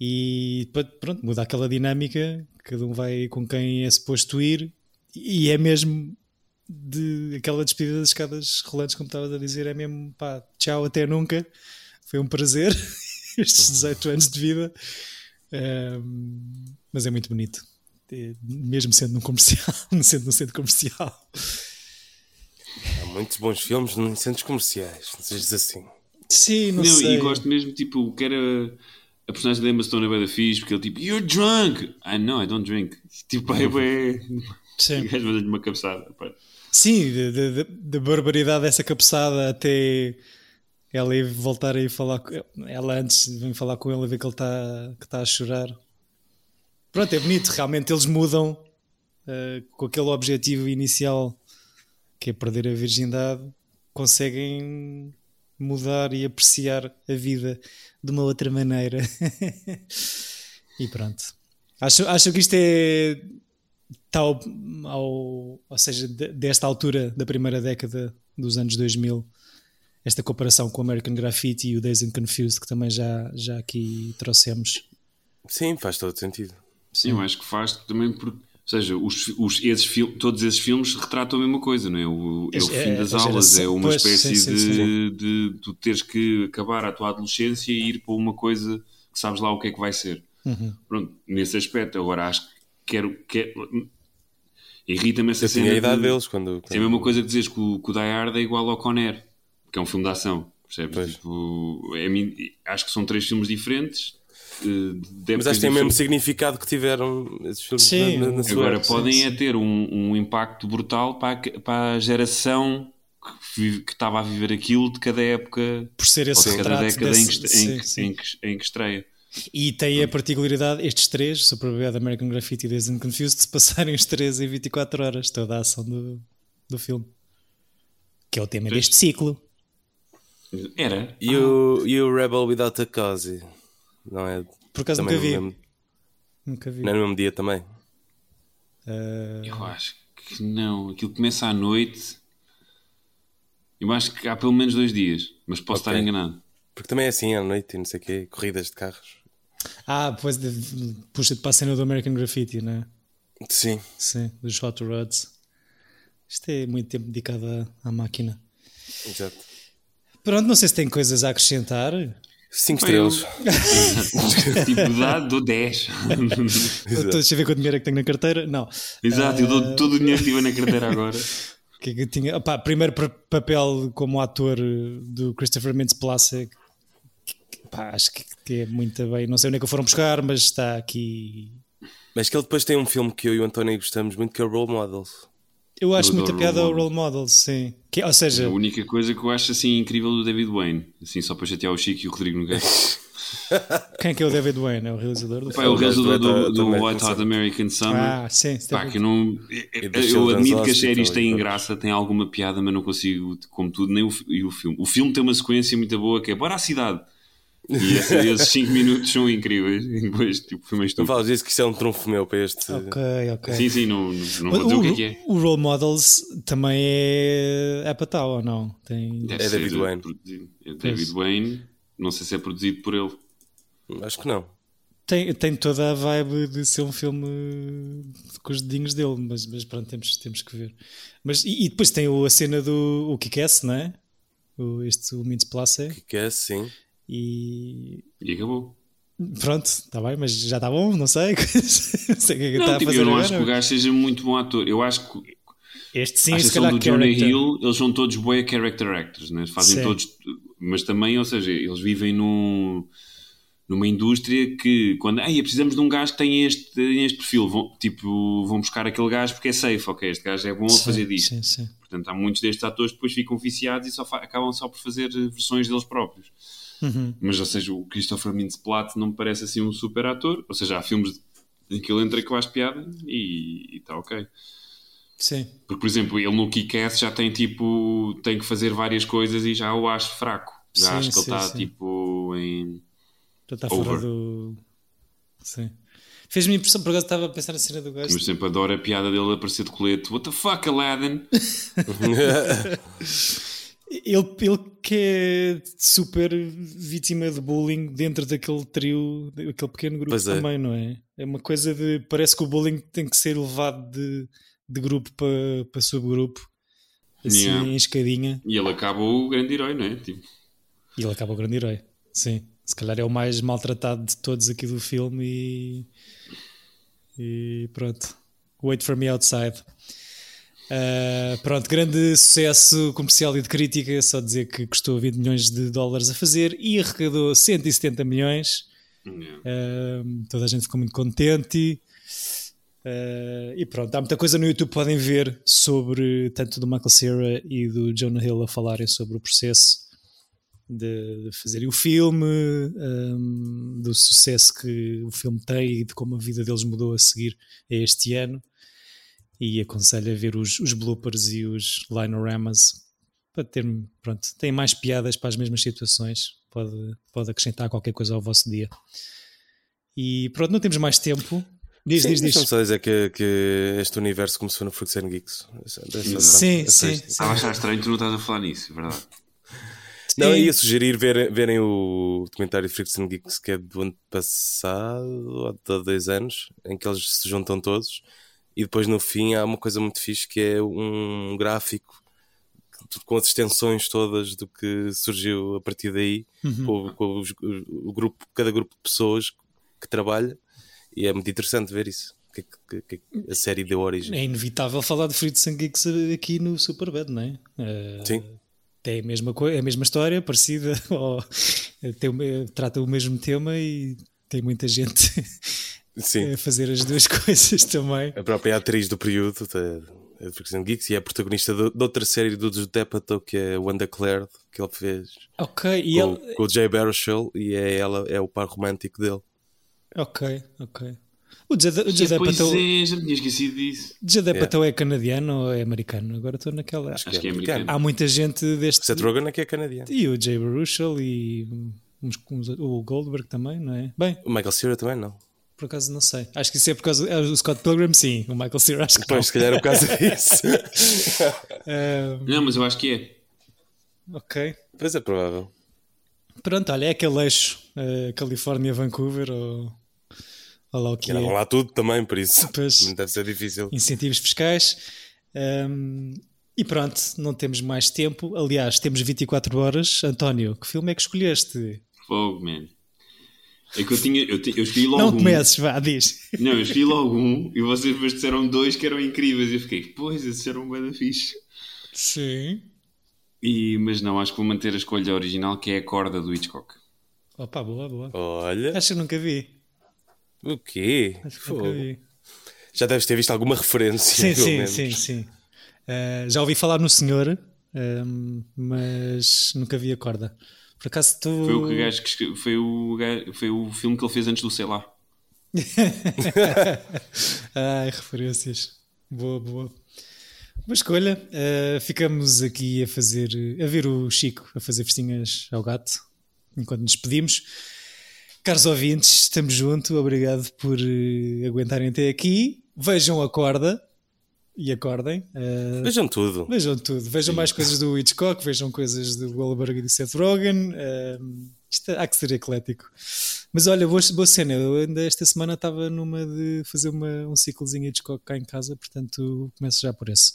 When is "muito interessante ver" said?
391.12-391.88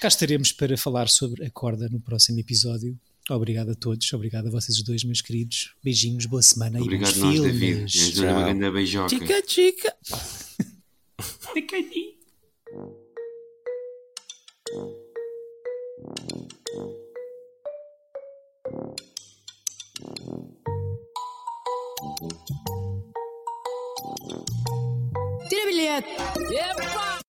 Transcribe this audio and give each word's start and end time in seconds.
Cá 0.00 0.08
estaremos 0.08 0.52
para 0.52 0.76
falar 0.78 1.08
sobre 1.08 1.44
a 1.44 1.50
corda 1.50 1.88
no 1.88 2.00
próximo 2.00 2.38
episódio. 2.38 2.98
Obrigado 3.28 3.70
a 3.72 3.74
todos, 3.74 4.12
obrigado 4.12 4.46
a 4.48 4.50
vocês 4.50 4.82
dois, 4.82 5.04
meus 5.04 5.20
queridos. 5.20 5.72
Beijinhos, 5.84 6.26
boa 6.26 6.42
semana 6.42 6.80
Obrigado 6.80 7.14
e 7.16 7.18
nós, 7.20 7.34
bons 7.34 7.40
David. 7.42 7.58
filmes. 7.58 7.94
És 7.96 8.18
uma 8.18 8.42
grande 8.44 8.70
beijoca. 8.70 9.08
Chica, 9.08 9.42
chica. 9.46 9.96
Tira 14.70 14.86
bilhete! 25.66 26.14
Epa! 26.54 27.19